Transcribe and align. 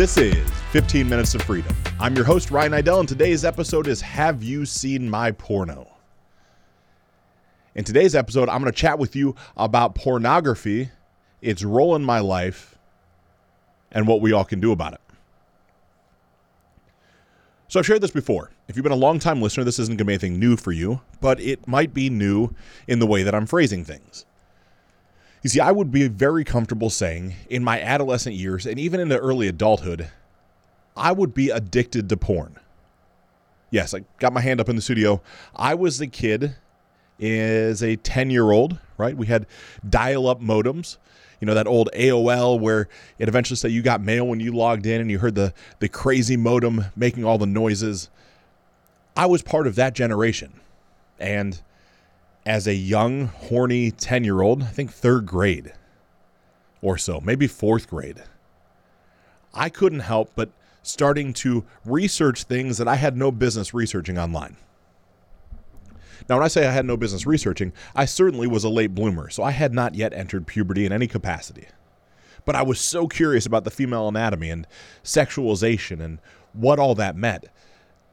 This 0.00 0.16
is 0.16 0.50
15 0.70 1.06
Minutes 1.06 1.34
of 1.34 1.42
Freedom. 1.42 1.76
I'm 1.98 2.16
your 2.16 2.24
host, 2.24 2.50
Ryan 2.50 2.72
Idell, 2.72 3.00
and 3.00 3.06
today's 3.06 3.44
episode 3.44 3.86
is 3.86 4.00
Have 4.00 4.42
You 4.42 4.64
Seen 4.64 5.10
My 5.10 5.30
Porno? 5.30 5.92
In 7.74 7.84
today's 7.84 8.14
episode, 8.14 8.48
I'm 8.48 8.62
going 8.62 8.72
to 8.72 8.78
chat 8.78 8.98
with 8.98 9.14
you 9.14 9.34
about 9.58 9.94
pornography, 9.94 10.88
its 11.42 11.62
role 11.62 11.94
in 11.96 12.02
my 12.02 12.18
life, 12.18 12.78
and 13.92 14.06
what 14.08 14.22
we 14.22 14.32
all 14.32 14.46
can 14.46 14.58
do 14.58 14.72
about 14.72 14.94
it. 14.94 15.02
So, 17.68 17.78
I've 17.78 17.84
shared 17.84 18.00
this 18.00 18.10
before. 18.10 18.52
If 18.68 18.76
you've 18.76 18.84
been 18.84 18.92
a 18.92 18.96
long-time 18.96 19.42
listener, 19.42 19.64
this 19.64 19.78
isn't 19.78 19.98
going 19.98 19.98
to 19.98 20.04
be 20.06 20.14
anything 20.14 20.40
new 20.40 20.56
for 20.56 20.72
you, 20.72 21.02
but 21.20 21.38
it 21.40 21.68
might 21.68 21.92
be 21.92 22.08
new 22.08 22.54
in 22.88 23.00
the 23.00 23.06
way 23.06 23.22
that 23.22 23.34
I'm 23.34 23.44
phrasing 23.44 23.84
things. 23.84 24.24
You 25.42 25.48
see, 25.48 25.60
I 25.60 25.72
would 25.72 25.90
be 25.90 26.06
very 26.08 26.44
comfortable 26.44 26.90
saying 26.90 27.34
in 27.48 27.64
my 27.64 27.80
adolescent 27.80 28.36
years 28.36 28.66
and 28.66 28.78
even 28.78 29.00
into 29.00 29.18
early 29.18 29.48
adulthood, 29.48 30.10
I 30.96 31.12
would 31.12 31.32
be 31.32 31.48
addicted 31.48 32.08
to 32.10 32.16
porn. 32.16 32.56
Yes, 33.70 33.94
I 33.94 34.04
got 34.18 34.32
my 34.32 34.40
hand 34.40 34.60
up 34.60 34.68
in 34.68 34.76
the 34.76 34.82
studio. 34.82 35.22
I 35.56 35.74
was 35.74 35.98
the 35.98 36.08
kid 36.08 36.56
as 37.20 37.82
a 37.82 37.96
10 37.96 38.30
year 38.30 38.50
old, 38.50 38.78
right? 38.98 39.16
We 39.16 39.26
had 39.26 39.46
dial 39.88 40.28
up 40.28 40.40
modems, 40.40 40.98
you 41.40 41.46
know, 41.46 41.54
that 41.54 41.66
old 41.66 41.88
AOL 41.94 42.60
where 42.60 42.88
it 43.18 43.28
eventually 43.28 43.56
said 43.56 43.70
you 43.70 43.82
got 43.82 44.02
mail 44.02 44.26
when 44.26 44.40
you 44.40 44.52
logged 44.52 44.84
in 44.84 45.00
and 45.00 45.10
you 45.10 45.18
heard 45.18 45.36
the, 45.36 45.54
the 45.78 45.88
crazy 45.88 46.36
modem 46.36 46.86
making 46.96 47.24
all 47.24 47.38
the 47.38 47.46
noises. 47.46 48.10
I 49.16 49.26
was 49.26 49.40
part 49.40 49.66
of 49.66 49.76
that 49.76 49.94
generation. 49.94 50.60
And 51.18 51.60
as 52.46 52.66
a 52.66 52.74
young, 52.74 53.26
horny 53.26 53.90
10 53.90 54.24
year 54.24 54.40
old, 54.40 54.62
I 54.62 54.66
think 54.66 54.92
third 54.92 55.26
grade 55.26 55.72
or 56.82 56.96
so, 56.96 57.20
maybe 57.20 57.46
fourth 57.46 57.88
grade, 57.88 58.22
I 59.52 59.68
couldn't 59.68 60.00
help 60.00 60.32
but 60.34 60.50
starting 60.82 61.32
to 61.34 61.64
research 61.84 62.44
things 62.44 62.78
that 62.78 62.88
I 62.88 62.96
had 62.96 63.16
no 63.16 63.30
business 63.30 63.74
researching 63.74 64.18
online. 64.18 64.56
Now, 66.28 66.36
when 66.36 66.44
I 66.44 66.48
say 66.48 66.66
I 66.66 66.72
had 66.72 66.86
no 66.86 66.96
business 66.96 67.26
researching, 67.26 67.72
I 67.94 68.04
certainly 68.04 68.46
was 68.46 68.64
a 68.64 68.68
late 68.68 68.94
bloomer, 68.94 69.30
so 69.30 69.42
I 69.42 69.50
had 69.50 69.74
not 69.74 69.94
yet 69.94 70.12
entered 70.12 70.46
puberty 70.46 70.86
in 70.86 70.92
any 70.92 71.06
capacity. 71.06 71.66
But 72.44 72.56
I 72.56 72.62
was 72.62 72.80
so 72.80 73.08
curious 73.08 73.46
about 73.46 73.64
the 73.64 73.70
female 73.70 74.08
anatomy 74.08 74.50
and 74.50 74.66
sexualization 75.02 76.00
and 76.00 76.18
what 76.52 76.78
all 76.78 76.94
that 76.94 77.16
meant 77.16 77.46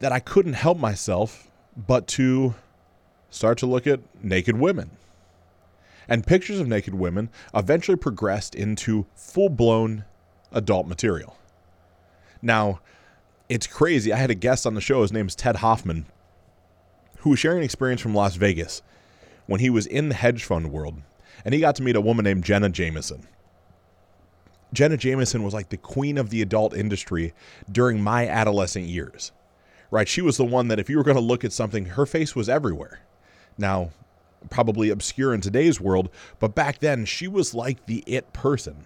that 0.00 0.12
I 0.12 0.20
couldn't 0.20 0.54
help 0.54 0.78
myself 0.78 1.50
but 1.76 2.06
to 2.08 2.54
start 3.30 3.58
to 3.58 3.66
look 3.66 3.86
at 3.86 4.00
naked 4.22 4.58
women. 4.58 4.90
And 6.08 6.26
pictures 6.26 6.58
of 6.58 6.68
naked 6.68 6.94
women 6.94 7.28
eventually 7.54 7.96
progressed 7.96 8.54
into 8.54 9.06
full 9.14 9.50
blown 9.50 10.04
adult 10.52 10.86
material. 10.86 11.36
Now, 12.40 12.80
it's 13.48 13.66
crazy. 13.66 14.12
I 14.12 14.16
had 14.16 14.30
a 14.30 14.34
guest 14.34 14.66
on 14.66 14.74
the 14.74 14.80
show. 14.80 15.02
His 15.02 15.12
name 15.12 15.26
is 15.26 15.34
Ted 15.34 15.56
Hoffman, 15.56 16.06
who 17.18 17.30
was 17.30 17.38
sharing 17.38 17.58
an 17.58 17.64
experience 17.64 18.00
from 18.00 18.14
Las 18.14 18.36
Vegas 18.36 18.82
when 19.46 19.60
he 19.60 19.70
was 19.70 19.86
in 19.86 20.08
the 20.08 20.14
hedge 20.14 20.44
fund 20.44 20.70
world. 20.70 21.02
And 21.44 21.54
he 21.54 21.60
got 21.60 21.76
to 21.76 21.82
meet 21.82 21.96
a 21.96 22.00
woman 22.00 22.24
named 22.24 22.44
Jenna 22.44 22.68
Jameson. 22.68 23.26
Jenna 24.72 24.96
Jameson 24.96 25.42
was 25.42 25.54
like 25.54 25.70
the 25.70 25.76
queen 25.76 26.18
of 26.18 26.30
the 26.30 26.42
adult 26.42 26.74
industry 26.74 27.32
during 27.70 28.00
my 28.02 28.28
adolescent 28.28 28.86
years. 28.86 29.32
Right? 29.90 30.08
She 30.08 30.20
was 30.20 30.36
the 30.36 30.44
one 30.44 30.68
that 30.68 30.78
if 30.78 30.90
you 30.90 30.98
were 30.98 31.04
going 31.04 31.16
to 31.16 31.22
look 31.22 31.44
at 31.44 31.52
something, 31.52 31.86
her 31.86 32.04
face 32.04 32.36
was 32.36 32.48
everywhere. 32.48 33.00
Now, 33.58 33.90
probably 34.50 34.88
obscure 34.88 35.34
in 35.34 35.40
today's 35.40 35.80
world, 35.80 36.08
but 36.38 36.54
back 36.54 36.78
then 36.78 37.04
she 37.04 37.26
was 37.26 37.54
like 37.54 37.84
the 37.86 38.04
it 38.06 38.32
person. 38.32 38.84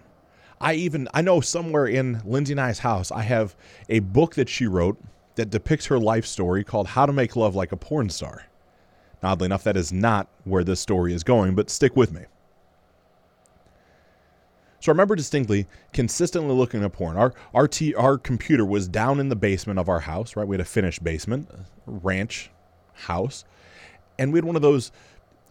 I 0.59 0.73
even 0.73 1.07
I 1.13 1.21
know 1.21 1.41
somewhere 1.41 1.85
in 1.85 2.21
Lindsay 2.25 2.53
and 2.53 2.61
I's 2.61 2.79
house 2.79 3.11
I 3.11 3.21
have 3.21 3.55
a 3.89 3.99
book 3.99 4.35
that 4.35 4.49
she 4.49 4.65
wrote 4.65 4.97
that 5.35 5.49
depicts 5.49 5.87
her 5.87 5.99
life 5.99 6.25
story 6.25 6.63
called 6.63 6.87
How 6.87 7.05
to 7.05 7.13
Make 7.13 7.35
Love 7.35 7.55
Like 7.55 7.71
a 7.71 7.77
Porn 7.77 8.09
Star. 8.09 8.45
Now, 9.21 9.31
oddly 9.31 9.45
enough, 9.45 9.63
that 9.63 9.77
is 9.77 9.93
not 9.93 10.27
where 10.43 10.63
this 10.63 10.79
story 10.79 11.13
is 11.13 11.23
going, 11.23 11.55
but 11.55 11.69
stick 11.69 11.95
with 11.95 12.11
me. 12.11 12.21
So 14.79 14.91
I 14.91 14.93
remember 14.93 15.15
distinctly 15.15 15.67
consistently 15.93 16.53
looking 16.53 16.83
at 16.83 16.91
porn. 16.91 17.15
Our 17.15 17.33
our, 17.53 17.67
t- 17.67 17.95
our 17.95 18.17
computer 18.17 18.65
was 18.65 18.87
down 18.87 19.19
in 19.19 19.29
the 19.29 19.35
basement 19.35 19.79
of 19.79 19.87
our 19.87 20.01
house, 20.01 20.35
right? 20.35 20.47
We 20.47 20.55
had 20.55 20.61
a 20.61 20.65
finished 20.65 21.03
basement, 21.03 21.49
ranch 21.85 22.51
house 22.93 23.45
and 24.17 24.31
we 24.31 24.37
had 24.37 24.45
one 24.45 24.55
of 24.55 24.61
those 24.61 24.91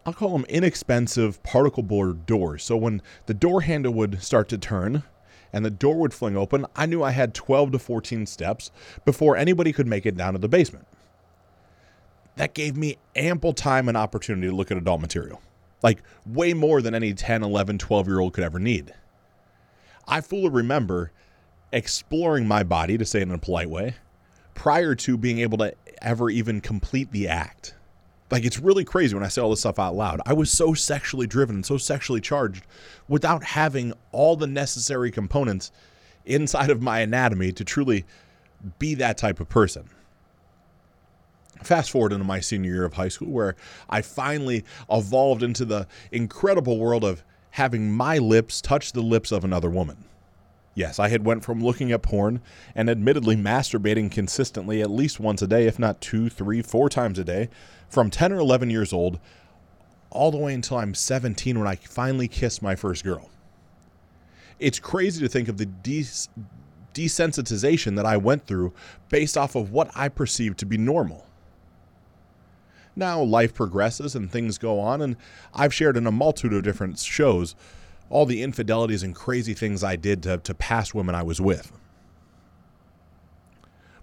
I'll 0.05 0.12
call 0.12 0.31
them 0.31 0.47
inexpensive 0.49 1.43
particle 1.43 1.83
board 1.83 2.27
doors. 2.27 2.65
So 2.65 2.77
when 2.77 3.03
the 3.27 3.34
door 3.34 3.61
handle 3.61 3.95
would 3.95 4.23
start 4.23 4.49
to 4.49 4.59
turn 4.59 5.05
and 5.53 5.65
the 5.65 5.71
door 5.71 5.97
would 5.97 6.12
fling 6.12 6.37
open, 6.37 6.67
I 6.75 6.87
knew 6.87 7.03
I 7.03 7.12
had 7.12 7.34
12 7.34 7.73
to 7.73 7.78
14 7.78 8.27
steps 8.27 8.73
before 9.05 9.37
anybody 9.37 9.73
could 9.73 9.87
make 9.87 10.05
it 10.05 10.17
down 10.17 10.33
to 10.33 10.41
the 10.41 10.49
basement. 10.49 10.87
That 12.37 12.55
gave 12.55 12.77
me 12.77 12.97
ample 13.15 13.53
time 13.53 13.89
and 13.89 13.97
opportunity 13.97 14.49
to 14.49 14.55
look 14.56 14.71
at 14.71 14.77
adult 14.77 15.00
material. 15.00 15.41
Like 15.83 16.03
way 16.27 16.55
more 16.55 16.83
than 16.83 16.94
any 16.94 17.15
10, 17.15 17.44
11, 17.44 17.79
12 17.79 18.09
year 18.09 18.19
old 18.19 18.33
could 18.33 18.44
ever 18.44 18.59
need. 18.59 18.93
I 20.09 20.21
fully 20.21 20.49
remember 20.49 21.12
exploring 21.73 22.47
my 22.49 22.65
body, 22.65 22.99
to 22.99 23.05
say 23.05 23.21
it 23.21 23.23
in 23.23 23.33
a 23.33 23.39
polite 23.39 23.71
way, 23.71 23.94
prior 24.55 24.94
to 24.97 25.17
being 25.17 25.39
able 25.39 25.59
to 25.59 25.75
ever 26.00 26.29
even 26.29 26.61
complete 26.61 27.12
the 27.12 27.29
act. 27.29 27.75
Like 28.32 28.47
it's 28.47 28.59
really 28.59 28.87
crazy 28.87 29.15
when 29.15 29.22
I 29.22 29.28
say 29.28 29.43
all 29.43 29.50
this 29.50 29.60
stuff 29.60 29.78
out 29.78 29.94
loud. 29.94 30.22
I 30.25 30.32
was 30.32 30.50
so 30.50 30.72
sexually 30.72 31.26
driven 31.26 31.56
and 31.56 31.66
so 31.66 31.76
sexually 31.76 32.22
charged 32.22 32.65
without 33.06 33.44
having 33.44 33.93
all 34.10 34.37
the 34.37 34.47
necessary 34.47 35.10
components 35.10 35.70
inside 36.25 36.70
of 36.70 36.81
my 36.81 37.00
anatomy 37.00 37.53
to 37.53 37.62
truly 37.62 38.06
be 38.78 38.94
that 38.94 39.19
type 39.19 39.38
of 39.38 39.50
person. 39.50 39.91
Fast 41.62 41.91
forward 41.91 42.15
into 42.15 42.25
my 42.25 42.41
senior 42.41 42.72
year 42.72 42.84
of 42.87 42.94
high 42.94 43.09
school, 43.09 43.28
where 43.28 43.54
I 43.91 44.00
finally 44.00 44.64
evolved 44.91 45.43
into 45.43 45.66
the 45.66 45.87
incredible 46.10 46.78
world 46.78 47.04
of 47.04 47.22
having 47.50 47.93
my 47.93 48.16
lips 48.16 48.62
touch 48.62 48.93
the 48.93 49.03
lips 49.03 49.31
of 49.31 49.44
another 49.44 49.69
woman. 49.69 50.06
Yes, 50.75 50.99
I 50.99 51.09
had 51.09 51.25
went 51.25 51.44
from 51.44 51.62
looking 51.62 51.93
at 51.93 52.03
porn 52.03 52.41
and 52.75 52.88
admittedly 52.88 53.37
masturbating 53.37 54.10
consistently 54.10 54.81
at 54.81 54.91
least 54.91 55.21
once 55.21 55.43
a 55.43 55.47
day, 55.47 55.66
if 55.66 55.78
not 55.78 56.00
two, 56.00 56.31
three, 56.31 56.62
four 56.62 56.88
times 56.88 57.19
a 57.19 57.25
day, 57.25 57.50
from 57.88 58.09
10 58.09 58.33
or 58.33 58.38
11 58.38 58.71
years 58.71 58.93
old 58.93 59.21
all 60.09 60.31
the 60.31 60.38
way 60.38 60.55
until 60.55 60.78
I'm 60.78 60.94
17 60.94 61.59
when 61.59 61.69
I 61.69 61.77
finally 61.77 62.28
kissed 62.28 62.62
my 62.62 62.75
first 62.75 63.05
girl. 63.05 63.28
It's 64.59 64.78
crazy 64.78 65.21
to 65.21 65.28
think 65.28 65.49
of 65.49 65.59
the 65.59 65.66
des- 65.66 66.28
desensitization 66.94 67.97
that 67.97 68.06
I 68.06 68.16
went 68.16 68.47
through 68.47 68.72
based 69.09 69.37
off 69.37 69.55
of 69.55 69.72
what 69.72 69.91
I 69.94 70.09
perceived 70.09 70.59
to 70.61 70.66
be 70.66 70.78
normal. 70.78 71.27
Now, 72.94 73.22
life 73.22 73.55
progresses 73.55 74.15
and 74.15 74.31
things 74.31 74.59
go 74.59 74.78
on, 74.78 75.00
and 75.00 75.16
I've 75.55 75.72
shared 75.72 75.97
in 75.97 76.06
a 76.06 76.12
multitude 76.12 76.53
of 76.53 76.62
different 76.62 76.99
shows 76.99 77.55
all 78.12 78.27
the 78.27 78.43
infidelities 78.43 79.03
and 79.03 79.15
crazy 79.15 79.55
things 79.55 79.83
I 79.83 79.97
did 79.97 80.23
to, 80.23 80.39
to 80.39 80.55
past 80.55 80.95
women 80.95 81.15
I 81.15 81.23
was 81.23 81.41
with. 81.41 81.73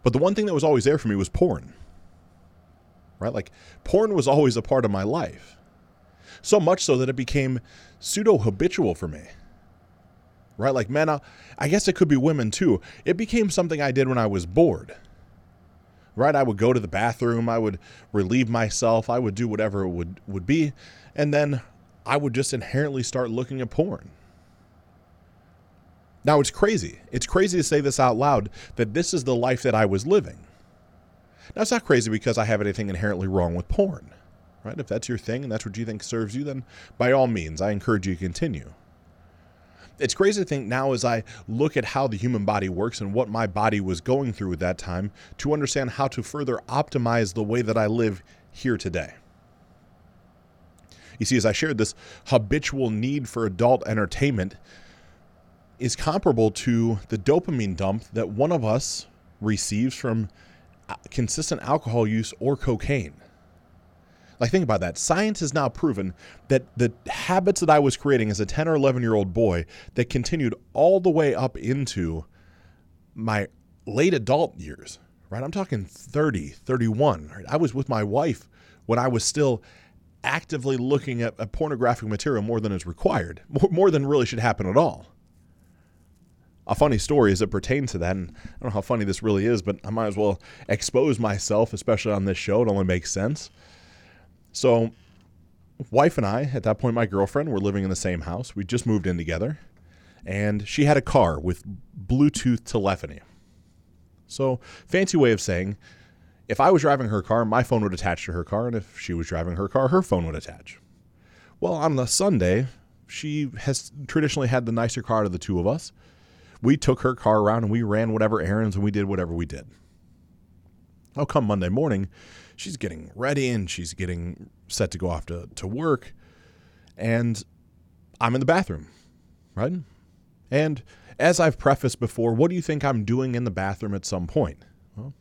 But 0.04 0.14
the 0.14 0.20
one 0.20 0.36
thing 0.36 0.46
that 0.48 0.54
was 0.54 0.64
always 0.64 0.84
there 0.84 0.98
for 0.98 1.08
me 1.08 1.16
was 1.16 1.30
porn 1.30 1.74
right? 3.20 3.34
Like 3.34 3.52
porn 3.84 4.14
was 4.14 4.28
always 4.28 4.58
a 4.58 4.62
part 4.62 4.86
of 4.86 4.92
my 4.92 5.04
life. 5.04 5.58
So 6.42 6.60
much 6.60 6.84
so 6.84 6.98
that 6.98 7.10
it 7.10 7.16
became 7.16 7.60
pseudo 8.00 8.38
habitual 8.38 8.96
for 8.96 9.08
me. 9.08 9.24
Right? 10.58 10.74
Like 10.74 10.90
men, 10.90 11.10
I 11.58 11.68
guess 11.68 11.88
it 11.88 11.96
could 11.96 12.08
be 12.08 12.18
women 12.18 12.52
too. 12.52 12.82
It 13.06 13.18
became 13.18 13.50
something 13.50 13.82
I 13.82 13.92
did 13.92 14.08
when 14.08 14.18
I 14.18 14.28
was 14.28 14.46
bored. 14.46 14.96
Right? 16.16 16.36
I 16.36 16.44
would 16.44 16.58
go 16.58 16.74
to 16.74 16.80
the 16.80 16.88
bathroom, 16.88 17.48
I 17.48 17.58
would 17.58 17.80
relieve 18.12 18.50
myself, 18.50 19.10
I 19.10 19.20
would 19.20 19.36
do 19.36 19.48
whatever 19.48 19.84
it 19.84 19.90
would 19.90 20.20
would 20.28 20.46
be, 20.46 20.74
and 21.16 21.34
then 21.34 21.62
I 22.10 22.18
would 22.18 22.34
just 22.34 22.56
inherently 22.56 23.04
start 23.04 23.30
looking 23.30 23.62
at 23.62 23.70
porn. 23.70 24.10
Now 26.26 26.40
it's 26.40 26.50
crazy. 26.50 27.00
It's 27.12 27.28
crazy 27.28 27.60
to 27.60 27.64
say 27.64 27.82
this 27.82 28.00
out 28.00 28.18
loud 28.18 28.50
that 28.78 28.96
this 28.96 29.14
is 29.14 29.24
the 29.24 29.36
life 29.36 29.62
that 29.62 29.76
I 29.76 29.86
was 29.86 30.08
living. 30.08 30.40
Now, 31.56 31.62
it's 31.62 31.72
not 31.72 31.86
crazy 31.86 32.10
because 32.10 32.40
I 32.40 32.46
have 32.46 32.62
anything 32.62 32.90
inherently 32.90 33.28
wrong 33.28 33.54
with 33.54 33.68
porn, 33.70 34.10
right? 34.64 34.80
If 34.80 34.88
that's 34.88 35.08
your 35.08 35.20
thing 35.20 35.44
and 35.44 35.52
that's 35.52 35.66
what 35.66 35.78
you 35.78 35.86
think 35.86 36.02
serves 36.02 36.36
you, 36.36 36.44
then 36.44 36.64
by 36.98 37.12
all 37.12 37.28
means, 37.28 37.62
I 37.62 37.72
encourage 37.72 38.08
you 38.08 38.16
to 38.16 38.20
continue. 38.20 38.74
It's 40.00 40.16
crazy 40.16 40.42
to 40.42 40.48
think 40.48 40.68
now 40.68 40.94
as 40.94 41.06
I 41.06 41.24
look 41.48 41.78
at 41.78 41.86
how 41.86 42.08
the 42.08 42.18
human 42.18 42.44
body 42.44 42.70
works 42.70 43.02
and 43.02 43.14
what 43.14 43.30
my 43.30 43.46
body 43.46 43.82
was 43.82 44.02
going 44.02 44.34
through 44.34 44.54
at 44.54 44.60
that 44.60 44.78
time 44.80 45.12
to 45.40 45.54
understand 45.54 45.92
how 45.92 46.08
to 46.10 46.24
further 46.24 46.60
optimize 46.68 47.34
the 47.34 47.44
way 47.44 47.62
that 47.62 47.78
I 47.78 47.86
live 47.86 48.24
here 48.52 48.78
today. 48.78 49.14
You 51.20 51.26
see, 51.26 51.38
as 51.38 51.46
I 51.46 51.52
shared, 51.52 51.78
this 51.78 51.94
habitual 52.28 52.90
need 52.90 53.30
for 53.30 53.46
adult 53.46 53.86
entertainment 53.86 54.56
is 55.78 55.96
comparable 55.96 56.52
to 56.52 57.00
the 57.10 57.18
dopamine 57.18 57.76
dump 57.76 58.06
that 58.14 58.30
one 58.30 58.52
of 58.52 58.66
us 58.66 59.08
receives 59.40 59.96
from 59.96 60.30
uh, 60.88 60.96
consistent 61.12 61.62
alcohol 61.62 62.08
use 62.08 62.34
or 62.40 62.58
cocaine. 62.58 63.14
Like, 64.40 64.52
think 64.52 64.64
about 64.64 64.80
that. 64.80 64.98
Science 64.98 65.42
has 65.42 65.54
now 65.54 65.68
proven 65.68 66.14
that 66.48 66.64
the 66.78 66.94
habits 67.10 67.60
that 67.60 67.70
I 67.70 67.80
was 67.80 67.98
creating 67.98 68.32
as 68.32 68.40
a 68.40 68.46
10 68.46 68.70
or 68.70 68.76
11 68.76 69.02
year 69.02 69.14
old 69.14 69.34
boy 69.34 69.66
that 69.96 70.10
continued 70.10 70.56
all 70.74 71.02
the 71.02 71.10
way 71.10 71.36
up 71.36 71.58
into 71.58 72.26
my 73.16 73.48
late 73.86 74.14
adult 74.14 74.58
years, 74.58 75.00
right? 75.30 75.44
I'm 75.44 75.52
talking 75.52 75.84
30, 75.84 76.50
31. 76.50 77.32
Right? 77.36 77.46
I 77.50 77.58
was 77.58 77.74
with 77.74 77.90
my 77.90 78.04
wife 78.04 78.48
when 78.86 78.98
I 78.98 79.10
was 79.10 79.26
still 79.26 79.62
actively 80.24 80.78
looking 80.78 81.22
at, 81.22 81.40
at 81.40 81.52
pornographic 81.52 82.08
material 82.08 82.44
more 82.44 82.60
than 82.60 82.72
is 82.72 82.86
required, 82.86 83.42
more, 83.48 83.70
more 83.72 83.92
than 83.92 84.06
really 84.06 84.26
should 84.26 84.40
happen 84.40 84.68
at 84.68 84.78
all. 84.78 85.08
A 86.68 86.76
funny 86.76 87.00
story 87.00 87.32
as 87.32 87.42
it 87.42 87.50
pertains 87.50 87.92
to 87.94 87.98
that, 87.98 88.16
and 88.16 88.32
I 88.46 88.50
don't 88.62 88.66
know 88.66 88.70
how 88.70 88.82
funny 88.82 89.04
this 89.04 89.24
really 89.24 89.46
is, 89.46 89.62
but 89.62 89.80
I 89.84 89.90
might 89.90 90.08
as 90.08 90.18
well 90.18 90.40
expose 90.68 91.18
myself, 91.18 91.74
especially 91.74 92.12
on 92.12 92.26
this 92.26 92.38
show. 92.38 92.62
It 92.62 92.70
only 92.70 92.84
makes 92.84 93.12
sense. 93.12 93.50
So, 94.52 94.92
wife 95.90 96.18
and 96.18 96.28
I, 96.28 96.44
at 96.54 96.64
that 96.64 96.78
point, 96.78 96.94
my 96.94 97.08
girlfriend, 97.08 97.50
were 97.50 97.60
living 97.60 97.84
in 97.84 97.90
the 97.90 97.96
same 97.96 98.22
house. 98.22 98.56
We 98.56 98.66
just 98.66 98.86
moved 98.86 99.08
in 99.08 99.18
together, 99.18 99.58
and 100.26 100.68
she 100.68 100.86
had 100.86 100.96
a 100.96 101.02
car 101.02 101.40
with 101.40 101.64
Bluetooth 101.98 102.64
telephony. 102.66 103.22
So, 104.28 104.60
fancy 104.86 105.18
way 105.18 105.32
of 105.32 105.42
saying, 105.42 105.76
if 106.50 106.60
I 106.60 106.72
was 106.72 106.82
driving 106.82 107.08
her 107.10 107.22
car, 107.22 107.46
my 107.46 107.62
phone 107.62 107.84
would 107.84 107.94
attach 107.94 108.26
to 108.26 108.34
her 108.34 108.44
car, 108.44 108.66
and 108.66 108.76
if 108.76 109.00
she 109.00 109.14
was 109.14 109.28
driving 109.28 109.56
her 109.56 109.68
car, 109.68 109.90
her 109.90 110.02
phone 110.02 110.26
would 110.26 110.36
attach. 110.36 110.80
Well, 111.60 111.74
on 111.74 111.96
the 111.96 112.08
Sunday, 112.08 112.68
she 113.08 113.52
has 113.60 113.92
traditionally 114.08 114.48
had 114.48 114.66
the 114.66 114.72
nicer 114.72 115.04
car 115.04 115.24
to 115.24 115.30
the 115.30 115.38
two 115.38 115.60
of 115.60 115.68
us. 115.68 115.92
We 116.62 116.76
took 116.76 117.02
her 117.02 117.14
car 117.14 117.40
around 117.40 117.64
and 117.64 117.72
we 117.72 117.84
ran 117.84 118.12
whatever 118.12 118.42
errands 118.42 118.76
and 118.76 118.84
we 118.84 118.92
did 118.92 119.06
whatever 119.06 119.34
we 119.34 119.46
did. 119.46 119.68
Oh, 121.16 121.26
come 121.26 121.46
Monday 121.46 121.70
morning, 121.70 122.10
she's 122.56 122.78
getting 122.78 123.12
ready 123.16 123.50
and 123.50 123.70
she's 123.70 123.94
getting 123.94 124.50
set 124.68 124.92
to 124.92 124.98
go 124.98 125.10
off 125.10 125.26
to, 125.28 125.48
to 125.56 125.68
work. 125.68 126.14
And 126.98 127.42
I'm 128.20 128.36
in 128.36 128.40
the 128.40 128.46
bathroom, 128.46 128.88
right? 129.56 129.74
And 130.50 130.84
as 131.20 131.40
I've 131.40 131.58
prefaced 131.58 132.00
before, 132.00 132.34
what 132.34 132.50
do 132.50 132.56
you 132.56 132.62
think 132.62 132.84
I'm 132.84 133.06
doing 133.06 133.36
in 133.36 133.44
the 133.44 133.52
bathroom 133.52 133.94
at 133.94 134.06
some 134.06 134.28
point? 134.28 134.66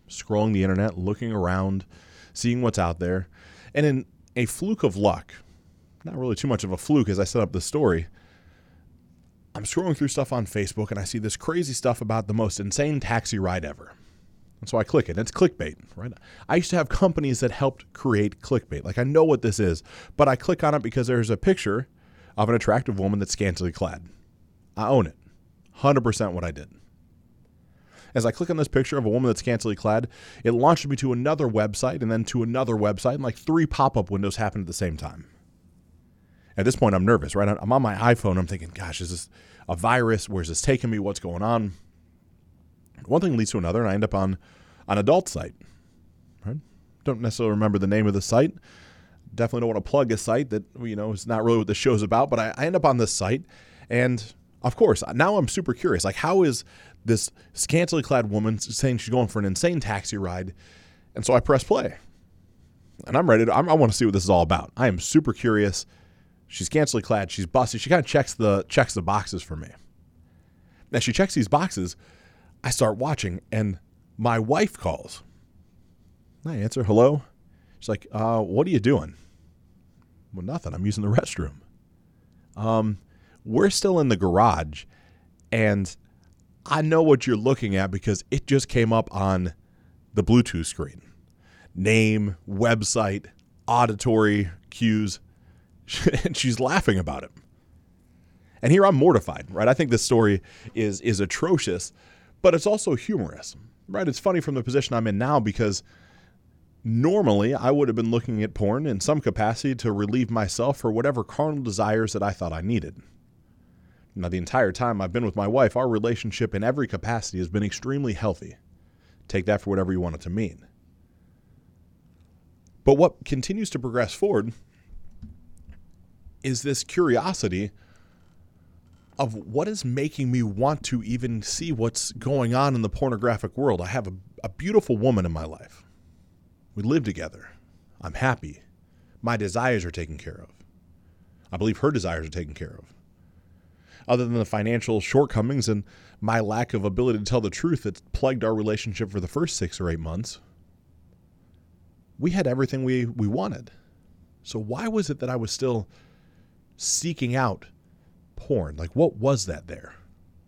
Scrolling 0.09 0.53
the 0.53 0.63
internet, 0.63 0.99
looking 0.99 1.33
around, 1.33 1.85
seeing 2.33 2.63
what's 2.63 2.79
out 2.79 2.99
there. 2.99 3.29
And 3.75 3.85
in 3.85 4.07
a 4.37 4.47
fluke 4.47 4.83
of 4.83 4.97
luck, 4.97 5.35
not 6.05 6.17
really 6.17 6.35
too 6.35 6.49
much 6.49 6.65
of 6.65 6.73
a 6.73 6.77
fluke 6.77 7.09
as 7.09 7.19
I 7.19 7.25
set 7.25 7.43
up 7.43 7.53
the 7.53 7.61
story, 7.61 8.07
I'm 9.55 9.65
scrolling 9.65 9.97
through 9.97 10.09
stuff 10.09 10.33
on 10.33 10.47
Facebook 10.47 10.91
and 10.91 10.99
I 10.99 11.05
see 11.05 11.19
this 11.19 11.37
crazy 11.37 11.73
stuff 11.73 12.01
about 12.01 12.29
the 12.29 12.35
most 12.35 12.61
insane 12.61 13.01
taxi 13.01 13.39
ride 13.39 13.65
ever. 13.65 13.93
And 14.61 14.69
so 14.69 14.79
I 14.79 14.85
click 14.85 15.09
it. 15.09 15.19
It's 15.19 15.31
clickbait, 15.31 15.77
right? 15.97 16.13
I 16.49 16.57
used 16.57 16.71
to 16.71 16.77
have 16.77 16.89
companies 16.89 17.41
that 17.41 17.51
helped 17.51 17.93
create 17.93 18.41
clickbait. 18.41 18.85
Like 18.85 18.99
I 18.99 19.05
know 19.05 19.25
what 19.25 19.43
this 19.43 19.61
is, 19.61 19.83
but 20.17 20.29
I 20.29 20.37
click 20.37 20.63
on 20.65 20.75
it 20.75 20.83
because 20.83 21.07
there's 21.07 21.31
a 21.31 21.37
picture 21.37 21.89
of 22.37 22.49
an 22.49 22.55
attractive 22.55 22.99
woman 22.99 23.19
that's 23.19 23.33
scantily 23.33 23.73
clad. 23.73 24.05
I 24.77 24.89
own 24.89 25.07
it. 25.07 25.17
100% 25.81 26.33
what 26.33 26.45
I 26.45 26.51
did. 26.51 26.69
As 28.15 28.25
I 28.25 28.31
click 28.31 28.51
on 28.51 28.57
this 28.57 28.69
picture 28.69 28.99
of 28.99 29.05
a 29.05 29.11
woman 29.11 29.29
that's 29.29 29.41
scantily 29.41 29.77
clad, 29.77 30.09
it 30.45 30.53
launched 30.53 30.87
me 30.87 30.97
to 30.97 31.13
another 31.13 31.47
website 31.47 32.03
and 32.03 32.11
then 32.11 32.25
to 32.25 32.43
another 32.43 32.75
website, 32.75 33.15
and 33.15 33.23
like 33.23 33.37
three 33.37 33.67
pop 33.67 33.97
up 33.97 34.11
windows 34.11 34.37
happened 34.37 34.63
at 34.63 34.67
the 34.67 34.73
same 34.73 34.97
time. 34.97 35.27
At 36.57 36.65
this 36.65 36.77
point, 36.77 36.95
I'm 36.95 37.05
nervous, 37.05 37.37
right? 37.37 37.49
I'm 37.49 37.73
on 37.73 37.83
my 37.83 37.95
iPhone. 37.95 38.37
I'm 38.37 38.49
thinking, 38.49 38.71
gosh, 38.75 39.01
is 39.01 39.11
this 39.11 39.29
a 39.69 39.77
virus? 39.77 40.29
Where's 40.29 40.49
this 40.49 40.61
taking 40.61 40.91
me? 40.91 40.99
What's 40.99 41.21
going 41.21 41.43
on? 41.43 41.75
One 43.07 43.21
thing 43.21 43.37
leads 43.37 43.53
to 43.53 43.59
another, 43.59 43.81
and 43.81 43.89
I 43.89 43.95
end 43.95 44.03
up 44.03 44.15
on 44.15 44.39
an 44.89 44.99
adult 44.99 45.29
site. 45.29 45.55
Right? 46.45 46.57
Don't 47.05 47.21
necessarily 47.21 47.53
remember 47.53 47.79
the 47.79 47.87
name 47.87 48.09
of 48.09 48.13
the 48.13 48.21
site. 48.21 48.55
Definitely 49.35 49.61
don't 49.61 49.75
want 49.75 49.85
to 49.85 49.91
plug 49.91 50.11
a 50.11 50.17
site 50.17 50.51
that 50.51 50.65
you 50.83 50.97
know 50.97 51.13
is 51.13 51.27
not 51.27 51.45
really 51.45 51.59
what 51.59 51.69
the 51.69 51.75
show's 51.75 52.03
about. 52.03 52.29
But 52.29 52.41
I, 52.41 52.55
I 52.57 52.67
end 52.67 52.75
up 52.75 52.85
on 52.85 52.97
this 52.97 53.13
site, 53.13 53.45
and 53.89 54.35
of 54.63 54.75
course, 54.75 55.05
now 55.15 55.37
I'm 55.37 55.47
super 55.47 55.75
curious. 55.75 56.05
Like, 56.05 56.17
how 56.17 56.43
is 56.43 56.65
this 57.05 57.31
scantily 57.53 58.03
clad 58.03 58.31
woman 58.31 58.59
saying 58.59 58.99
she's 58.99 59.11
going 59.11 59.29
for 59.29 59.39
an 59.39 59.45
insane 59.45 59.81
taxi 59.81 60.17
ride? 60.17 60.55
And 61.15 61.25
so 61.25 61.35
I 61.35 61.41
press 61.41 61.65
play, 61.65 61.97
and 63.07 63.17
I'm 63.17 63.29
ready. 63.29 63.45
To, 63.45 63.53
I'm, 63.53 63.69
I 63.69 63.73
want 63.73 63.91
to 63.91 63.97
see 63.97 64.05
what 64.05 64.15
this 64.15 64.25
is 64.25 64.31
all 64.31 64.43
about. 64.43 64.71
I 64.77 64.87
am 64.87 64.99
super 64.99 65.33
curious. 65.33 65.87
She's 66.47 66.67
scantily 66.67 67.03
clad. 67.03 67.31
She's 67.31 67.47
busty. 67.47 67.81
She 67.81 67.91
kind 67.91 68.01
of 68.01 68.07
checks 68.07 68.35
the 68.35 68.65
checks 68.69 68.95
the 68.95 69.03
boxes 69.03 69.43
for 69.43 69.57
me. 69.57 69.69
Now 70.91 71.01
she 71.01 71.13
checks 71.13 71.35
these 71.35 71.49
boxes. 71.49 71.97
I 72.63 72.71
start 72.71 72.97
watching, 72.99 73.41
and 73.53 73.79
my 74.17 74.39
wife 74.39 74.77
calls. 74.77 75.23
I 76.47 76.57
answer, 76.57 76.83
hello. 76.85 77.23
She's 77.79 77.89
like, 77.89 78.07
uh, 78.13 78.41
what 78.41 78.67
are 78.67 78.71
you 78.71 78.81
doing? 78.81 79.15
Well, 80.33 80.45
nothing. 80.45 80.75
I'm 80.75 80.87
using 80.87 81.03
the 81.03 81.11
restroom. 81.11 81.61
Um, 82.57 82.99
we're 83.45 83.71
still 83.71 84.01
in 84.01 84.09
the 84.09 84.17
garage, 84.17 84.85
and 85.53 85.95
I 86.69 86.83
know 86.83 87.03
what 87.03 87.27
you're 87.27 87.37
looking 87.37 87.77
at 87.77 87.91
because 87.91 88.25
it 88.31 88.47
just 88.47 88.69
came 88.69 88.93
up 88.93 89.09
on 89.15 89.55
the 90.15 90.23
Bluetooth 90.23 90.67
screen. 90.67 91.03
Name, 91.75 92.37
website, 92.49 93.27
auditory 93.67 94.51
cues. 94.71 95.21
and 96.25 96.37
she's 96.37 96.61
laughing 96.61 96.99
about 96.99 97.25
it. 97.25 97.31
And 98.61 98.73
here 98.73 98.85
I'm 98.85 98.97
mortified, 98.97 99.47
right? 99.51 99.69
I 99.69 99.75
think 99.75 99.91
this 99.91 100.05
story 100.05 100.43
is 100.75 101.01
is 101.01 101.21
atrocious, 101.21 101.93
but 102.43 102.55
it's 102.55 102.67
also 102.67 102.97
humorous, 102.97 103.57
right? 103.89 104.09
It's 104.09 104.19
funny 104.19 104.41
from 104.41 104.55
the 104.55 104.63
position 104.63 104.95
I'm 104.95 105.07
in 105.07 105.17
now 105.17 105.39
because 105.41 105.83
normally 106.83 107.55
I 107.55 107.71
would 107.71 107.89
have 107.89 107.97
been 107.97 108.11
looking 108.11 108.43
at 108.43 108.55
porn 108.55 108.87
in 108.87 109.01
some 109.01 109.21
capacity 109.21 109.75
to 109.77 109.93
relieve 109.93 110.31
myself 110.31 110.79
for 110.79 110.91
whatever 110.91 111.23
carnal 111.23 111.63
desires 111.63 112.13
that 112.13 112.23
I 112.23 112.33
thought 112.33 112.53
I 112.53 112.61
needed. 112.61 113.01
Now, 114.19 114.29
the 114.29 114.37
entire 114.37 114.73
time 114.73 115.01
I've 115.01 115.13
been 115.13 115.25
with 115.25 115.37
my 115.37 115.47
wife, 115.47 115.77
our 115.77 115.89
relationship 115.89 116.53
in 116.53 116.65
every 116.65 116.89
capacity 116.89 117.39
has 117.39 117.49
been 117.49 117.63
extremely 117.63 118.15
healthy. 118.15 118.57
Take 119.29 119.47
that 119.47 119.61
for 119.61 119.71
whatever 119.71 119.93
you 119.93 120.01
want 120.01 120.17
it 120.17 120.21
to 120.23 120.31
mean. 120.31 120.67
But 122.83 122.95
what 122.95 123.25
continues 123.25 123.71
to 123.71 123.79
progress 123.79 124.15
forward 124.15 124.53
is 126.43 126.63
this 126.63 126.83
curiosity 126.83 127.71
of 129.19 129.35
what 129.35 129.69
is 129.69 129.85
making 129.85 130.33
me 130.33 130.43
want 130.43 130.83
to 130.85 131.03
even 131.05 131.43
see 131.43 131.71
what's 131.71 132.13
going 132.13 132.55
on 132.55 132.75
in 132.75 132.83
the 132.83 132.89
pornographic 132.89 133.57
world. 133.57 133.81
I 133.81 133.87
have 133.87 134.09
a, 134.09 134.13
a 134.43 134.49
beautiful 134.49 134.97
woman 134.97 135.27
in 135.27 135.33
my 135.33 135.45
life. 135.45 135.85
We 136.75 136.83
live 136.83 137.05
together. 137.05 137.51
I'm 138.01 138.15
happy. 138.15 138.63
My 139.23 139.37
desires 139.37 139.85
are 139.85 139.91
taken 139.91 140.19
care 140.19 140.41
of. 140.41 140.51
I 141.53 141.57
believe 141.57 141.79
her 141.79 141.91
desires 141.91 142.27
are 142.27 142.31
taken 142.31 142.55
care 142.55 142.77
of. 142.79 142.95
Other 144.09 144.25
than 144.25 144.35
the 144.35 144.45
financial 144.45 145.01
shortcomings 145.01 145.69
and 145.69 145.85
my 146.21 146.41
lack 146.41 146.73
of 146.73 146.85
ability 146.85 147.19
to 147.19 147.25
tell 147.25 147.41
the 147.41 147.51
truth 147.51 147.83
that 147.83 148.01
plagued 148.13 148.43
our 148.43 148.55
relationship 148.55 149.11
for 149.11 149.21
the 149.21 149.29
first 149.29 149.57
six 149.57 149.81
or 149.81 149.91
eight 149.91 150.01
months, 150.01 150.41
we 152.19 152.31
had 152.31 152.47
everything 152.47 152.85
we, 152.85 153.05
we 153.05 153.27
wanted. 153.29 153.71
So 154.43 154.59
why 154.59 154.89
was 154.89 155.11
it 155.11 155.21
that 155.21 155.29
I 155.29 155.37
was 155.37 155.53
still 155.53 155.89
seeking 156.77 157.37
out 157.37 157.67
porn? 158.35 158.77
Like, 158.77 158.97
what 158.97 159.17
was 159.17 159.47
that 159.47 159.67
there? 159.67 159.95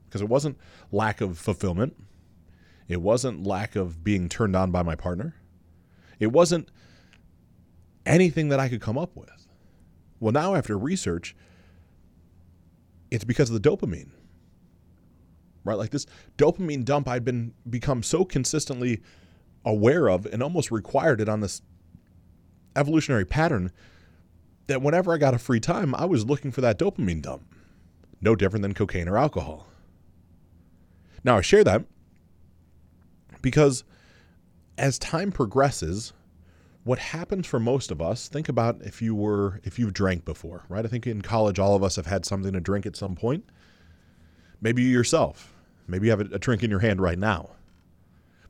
Because 0.07 0.23
it 0.23 0.29
wasn't 0.29 0.59
lack 0.91 1.21
of 1.21 1.39
fulfillment. 1.39 1.95
It 2.89 3.03
wasn't 3.03 3.47
lack 3.47 3.77
of 3.77 4.03
being 4.03 4.29
turned 4.29 4.57
on 4.57 4.71
by 4.71 4.83
my 4.83 4.97
partner. 4.97 5.37
It 6.19 6.33
wasn't 6.33 6.71
anything 8.07 8.49
that 8.49 8.59
I 8.59 8.69
could 8.69 8.81
come 8.81 8.99
up 8.99 9.15
with. 9.15 9.47
Well, 10.19 10.33
now 10.33 10.55
after 10.55 10.77
research, 10.77 11.37
it's 13.11 13.25
because 13.25 13.51
of 13.51 13.61
the 13.61 13.69
dopamine. 13.69 14.11
Right? 15.65 15.79
Like 15.79 15.91
this 15.91 16.07
dopamine 16.39 16.85
dump 16.85 17.09
I'd 17.09 17.25
been 17.25 17.55
become 17.69 18.03
so 18.03 18.25
consistently 18.25 19.01
aware 19.65 20.09
of 20.09 20.27
and 20.27 20.43
almost 20.43 20.71
required 20.71 21.21
it 21.21 21.29
on 21.29 21.41
this 21.41 21.63
evolutionary 22.77 23.25
pattern 23.27 23.73
that 24.69 24.81
whenever 24.81 25.13
I 25.13 25.19
got 25.19 25.35
a 25.35 25.39
free 25.39 25.61
time, 25.61 25.95
I 25.95 26.05
was 26.05 26.25
looking 26.25 26.51
for 26.53 26.61
that 26.61 26.79
dopamine 26.79 27.23
dump. 27.23 27.43
No 28.21 28.37
different 28.37 28.63
than 28.63 28.75
cocaine 28.75 29.09
or 29.09 29.19
alcohol. 29.19 29.67
Now, 31.25 31.39
I 31.39 31.41
share 31.41 31.65
that 31.65 31.85
because 33.43 33.85
as 34.79 34.99
time 34.99 35.33
progresses, 35.33 36.13
what 36.85 36.99
happens 36.99 37.47
for 37.47 37.61
most 37.61 37.91
of 37.91 38.01
us, 38.01 38.29
think 38.29 38.49
about 38.49 38.81
if 38.83 39.03
you 39.03 39.15
were 39.15 39.61
if 39.65 39.79
you've 39.79 39.93
drank 39.93 40.25
before, 40.25 40.65
right? 40.69 40.85
I 40.85 40.89
think 40.89 41.07
in 41.07 41.23
college 41.23 41.59
all 41.59 41.75
of 41.77 41.83
us 41.83 41.97
have 41.97 42.07
had 42.07 42.25
something 42.25 42.53
to 42.53 42.61
drink 42.61 42.87
at 42.87 42.97
some 42.97 43.15
point. 43.15 43.45
Maybe 44.61 44.83
you 44.83 44.89
yourself. 44.89 45.55
Maybe 45.87 46.07
you 46.07 46.11
have 46.11 46.21
a, 46.21 46.35
a 46.35 46.39
drink 46.39 46.63
in 46.63 46.71
your 46.71 46.81
hand 46.81 47.01
right 47.01 47.19
now. 47.19 47.51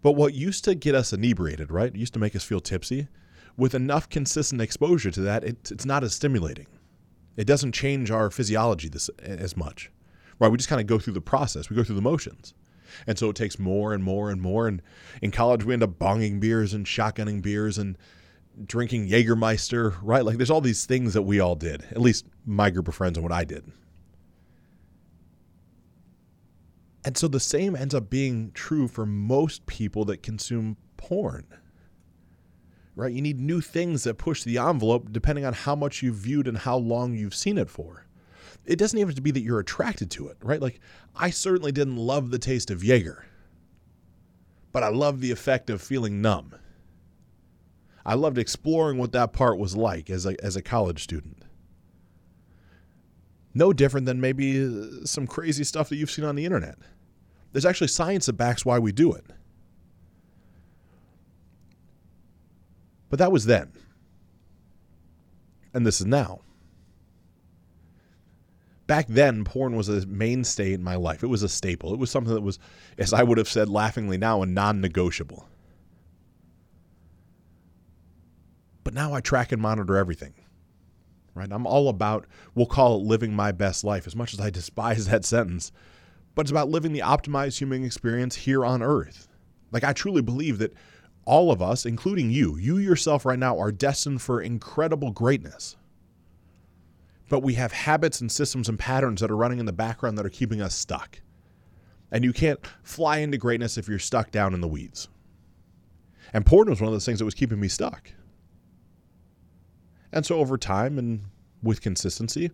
But 0.02 0.12
what 0.12 0.34
used 0.34 0.64
to 0.64 0.74
get 0.74 0.94
us 0.94 1.12
inebriated, 1.12 1.70
right? 1.70 1.94
It 1.94 1.98
used 1.98 2.14
to 2.14 2.18
make 2.18 2.34
us 2.34 2.44
feel 2.44 2.60
tipsy 2.60 3.08
with 3.56 3.74
enough 3.74 4.08
consistent 4.08 4.62
exposure 4.62 5.10
to 5.10 5.20
that, 5.20 5.44
it, 5.44 5.70
it's 5.70 5.84
not 5.84 6.02
as 6.02 6.14
stimulating. 6.14 6.66
It 7.36 7.46
doesn't 7.46 7.72
change 7.72 8.10
our 8.10 8.30
physiology 8.30 8.88
this 8.88 9.08
as 9.18 9.56
much, 9.56 9.90
right? 10.38 10.48
We 10.48 10.56
just 10.56 10.68
kind 10.68 10.80
of 10.80 10.86
go 10.86 10.98
through 10.98 11.12
the 11.14 11.20
process. 11.20 11.68
We 11.68 11.76
go 11.76 11.84
through 11.84 11.96
the 11.96 12.02
motions. 12.02 12.54
And 13.06 13.18
so 13.18 13.30
it 13.30 13.36
takes 13.36 13.58
more 13.58 13.92
and 13.92 14.02
more 14.02 14.30
and 14.30 14.40
more. 14.40 14.66
And 14.66 14.82
in 15.22 15.30
college, 15.30 15.64
we 15.64 15.74
end 15.74 15.82
up 15.82 15.98
bonging 15.98 16.40
beers 16.40 16.74
and 16.74 16.86
shotgunning 16.86 17.42
beers 17.42 17.78
and 17.78 17.96
drinking 18.66 19.08
Jägermeister, 19.08 19.96
right? 20.02 20.24
Like 20.24 20.36
there's 20.36 20.50
all 20.50 20.60
these 20.60 20.84
things 20.84 21.14
that 21.14 21.22
we 21.22 21.40
all 21.40 21.54
did, 21.54 21.82
at 21.90 22.00
least 22.00 22.26
my 22.44 22.70
group 22.70 22.88
of 22.88 22.94
friends 22.94 23.16
and 23.16 23.22
what 23.22 23.32
I 23.32 23.44
did. 23.44 23.64
And 27.04 27.16
so 27.16 27.28
the 27.28 27.40
same 27.40 27.74
ends 27.74 27.94
up 27.94 28.10
being 28.10 28.50
true 28.52 28.86
for 28.86 29.06
most 29.06 29.64
people 29.66 30.04
that 30.06 30.22
consume 30.22 30.76
porn. 30.96 31.46
Right? 32.94 33.12
You 33.12 33.22
need 33.22 33.40
new 33.40 33.62
things 33.62 34.04
that 34.04 34.18
push 34.18 34.42
the 34.42 34.58
envelope 34.58 35.10
depending 35.10 35.46
on 35.46 35.54
how 35.54 35.74
much 35.74 36.02
you've 36.02 36.16
viewed 36.16 36.46
and 36.46 36.58
how 36.58 36.76
long 36.76 37.14
you've 37.14 37.34
seen 37.34 37.56
it 37.56 37.70
for. 37.70 38.04
It 38.66 38.76
doesn't 38.76 38.98
even 38.98 39.08
have 39.08 39.16
to 39.16 39.22
be 39.22 39.30
that 39.30 39.40
you're 39.40 39.60
attracted 39.60 40.10
to 40.12 40.28
it, 40.28 40.36
right? 40.42 40.60
Like, 40.60 40.80
I 41.16 41.30
certainly 41.30 41.72
didn't 41.72 41.96
love 41.96 42.30
the 42.30 42.38
taste 42.38 42.70
of 42.70 42.84
Jaeger, 42.84 43.24
but 44.70 44.82
I 44.82 44.88
loved 44.88 45.22
the 45.22 45.30
effect 45.30 45.70
of 45.70 45.80
feeling 45.80 46.20
numb. 46.20 46.54
I 48.04 48.14
loved 48.14 48.38
exploring 48.38 48.98
what 48.98 49.12
that 49.12 49.32
part 49.32 49.58
was 49.58 49.76
like 49.76 50.10
as 50.10 50.26
a, 50.26 50.36
as 50.44 50.56
a 50.56 50.62
college 50.62 51.02
student. 51.02 51.44
No 53.52 53.72
different 53.72 54.06
than 54.06 54.20
maybe 54.20 54.64
uh, 54.64 55.04
some 55.04 55.26
crazy 55.26 55.64
stuff 55.64 55.88
that 55.88 55.96
you've 55.96 56.10
seen 56.10 56.24
on 56.24 56.36
the 56.36 56.44
internet. 56.44 56.78
There's 57.52 57.66
actually 57.66 57.88
science 57.88 58.26
that 58.26 58.34
backs 58.34 58.64
why 58.64 58.78
we 58.78 58.92
do 58.92 59.12
it. 59.12 59.24
But 63.08 63.18
that 63.18 63.32
was 63.32 63.44
then. 63.46 63.72
And 65.74 65.84
this 65.84 66.00
is 66.00 66.06
now. 66.06 66.40
Back 68.86 69.06
then, 69.08 69.44
porn 69.44 69.76
was 69.76 69.88
a 69.88 70.06
mainstay 70.06 70.72
in 70.72 70.82
my 70.82 70.96
life. 70.96 71.22
It 71.22 71.28
was 71.28 71.42
a 71.42 71.48
staple. 71.48 71.92
It 71.92 72.00
was 72.00 72.10
something 72.10 72.34
that 72.34 72.40
was, 72.40 72.58
as 72.98 73.12
I 73.12 73.22
would 73.22 73.38
have 73.38 73.48
said 73.48 73.68
laughingly 73.68 74.16
now, 74.18 74.42
a 74.42 74.46
non 74.46 74.80
negotiable. 74.80 75.48
But 78.90 78.96
now 78.96 79.14
I 79.14 79.20
track 79.20 79.52
and 79.52 79.62
monitor 79.62 79.96
everything. 79.96 80.34
Right? 81.36 81.46
I'm 81.52 81.64
all 81.64 81.88
about, 81.88 82.26
we'll 82.56 82.66
call 82.66 82.96
it 82.96 83.04
living 83.04 83.32
my 83.32 83.52
best 83.52 83.84
life, 83.84 84.04
as 84.04 84.16
much 84.16 84.34
as 84.34 84.40
I 84.40 84.50
despise 84.50 85.06
that 85.06 85.24
sentence. 85.34 85.70
But 86.34 86.42
it's 86.42 86.50
about 86.50 86.70
living 86.70 86.92
the 86.92 86.98
optimized 86.98 87.56
human 87.56 87.84
experience 87.84 88.34
here 88.34 88.64
on 88.64 88.82
earth. 88.82 89.28
Like, 89.70 89.84
I 89.84 89.92
truly 89.92 90.22
believe 90.22 90.58
that 90.58 90.74
all 91.24 91.52
of 91.52 91.62
us, 91.62 91.86
including 91.86 92.32
you, 92.32 92.56
you 92.56 92.78
yourself 92.78 93.24
right 93.24 93.38
now, 93.38 93.56
are 93.60 93.70
destined 93.70 94.22
for 94.22 94.42
incredible 94.42 95.12
greatness. 95.12 95.76
But 97.28 97.44
we 97.44 97.54
have 97.54 97.70
habits 97.70 98.20
and 98.20 98.32
systems 98.32 98.68
and 98.68 98.76
patterns 98.76 99.20
that 99.20 99.30
are 99.30 99.36
running 99.36 99.60
in 99.60 99.66
the 99.66 99.72
background 99.72 100.18
that 100.18 100.26
are 100.26 100.30
keeping 100.30 100.60
us 100.60 100.74
stuck. 100.74 101.20
And 102.10 102.24
you 102.24 102.32
can't 102.32 102.58
fly 102.82 103.18
into 103.18 103.38
greatness 103.38 103.78
if 103.78 103.86
you're 103.86 104.00
stuck 104.00 104.32
down 104.32 104.52
in 104.52 104.60
the 104.60 104.66
weeds. 104.66 105.08
And 106.32 106.44
porn 106.44 106.68
was 106.68 106.80
one 106.80 106.88
of 106.88 106.92
those 106.92 107.06
things 107.06 107.20
that 107.20 107.24
was 107.24 107.34
keeping 107.34 107.60
me 107.60 107.68
stuck. 107.68 108.10
And 110.12 110.26
so 110.26 110.38
over 110.38 110.58
time 110.58 110.98
and 110.98 111.24
with 111.62 111.80
consistency, 111.80 112.50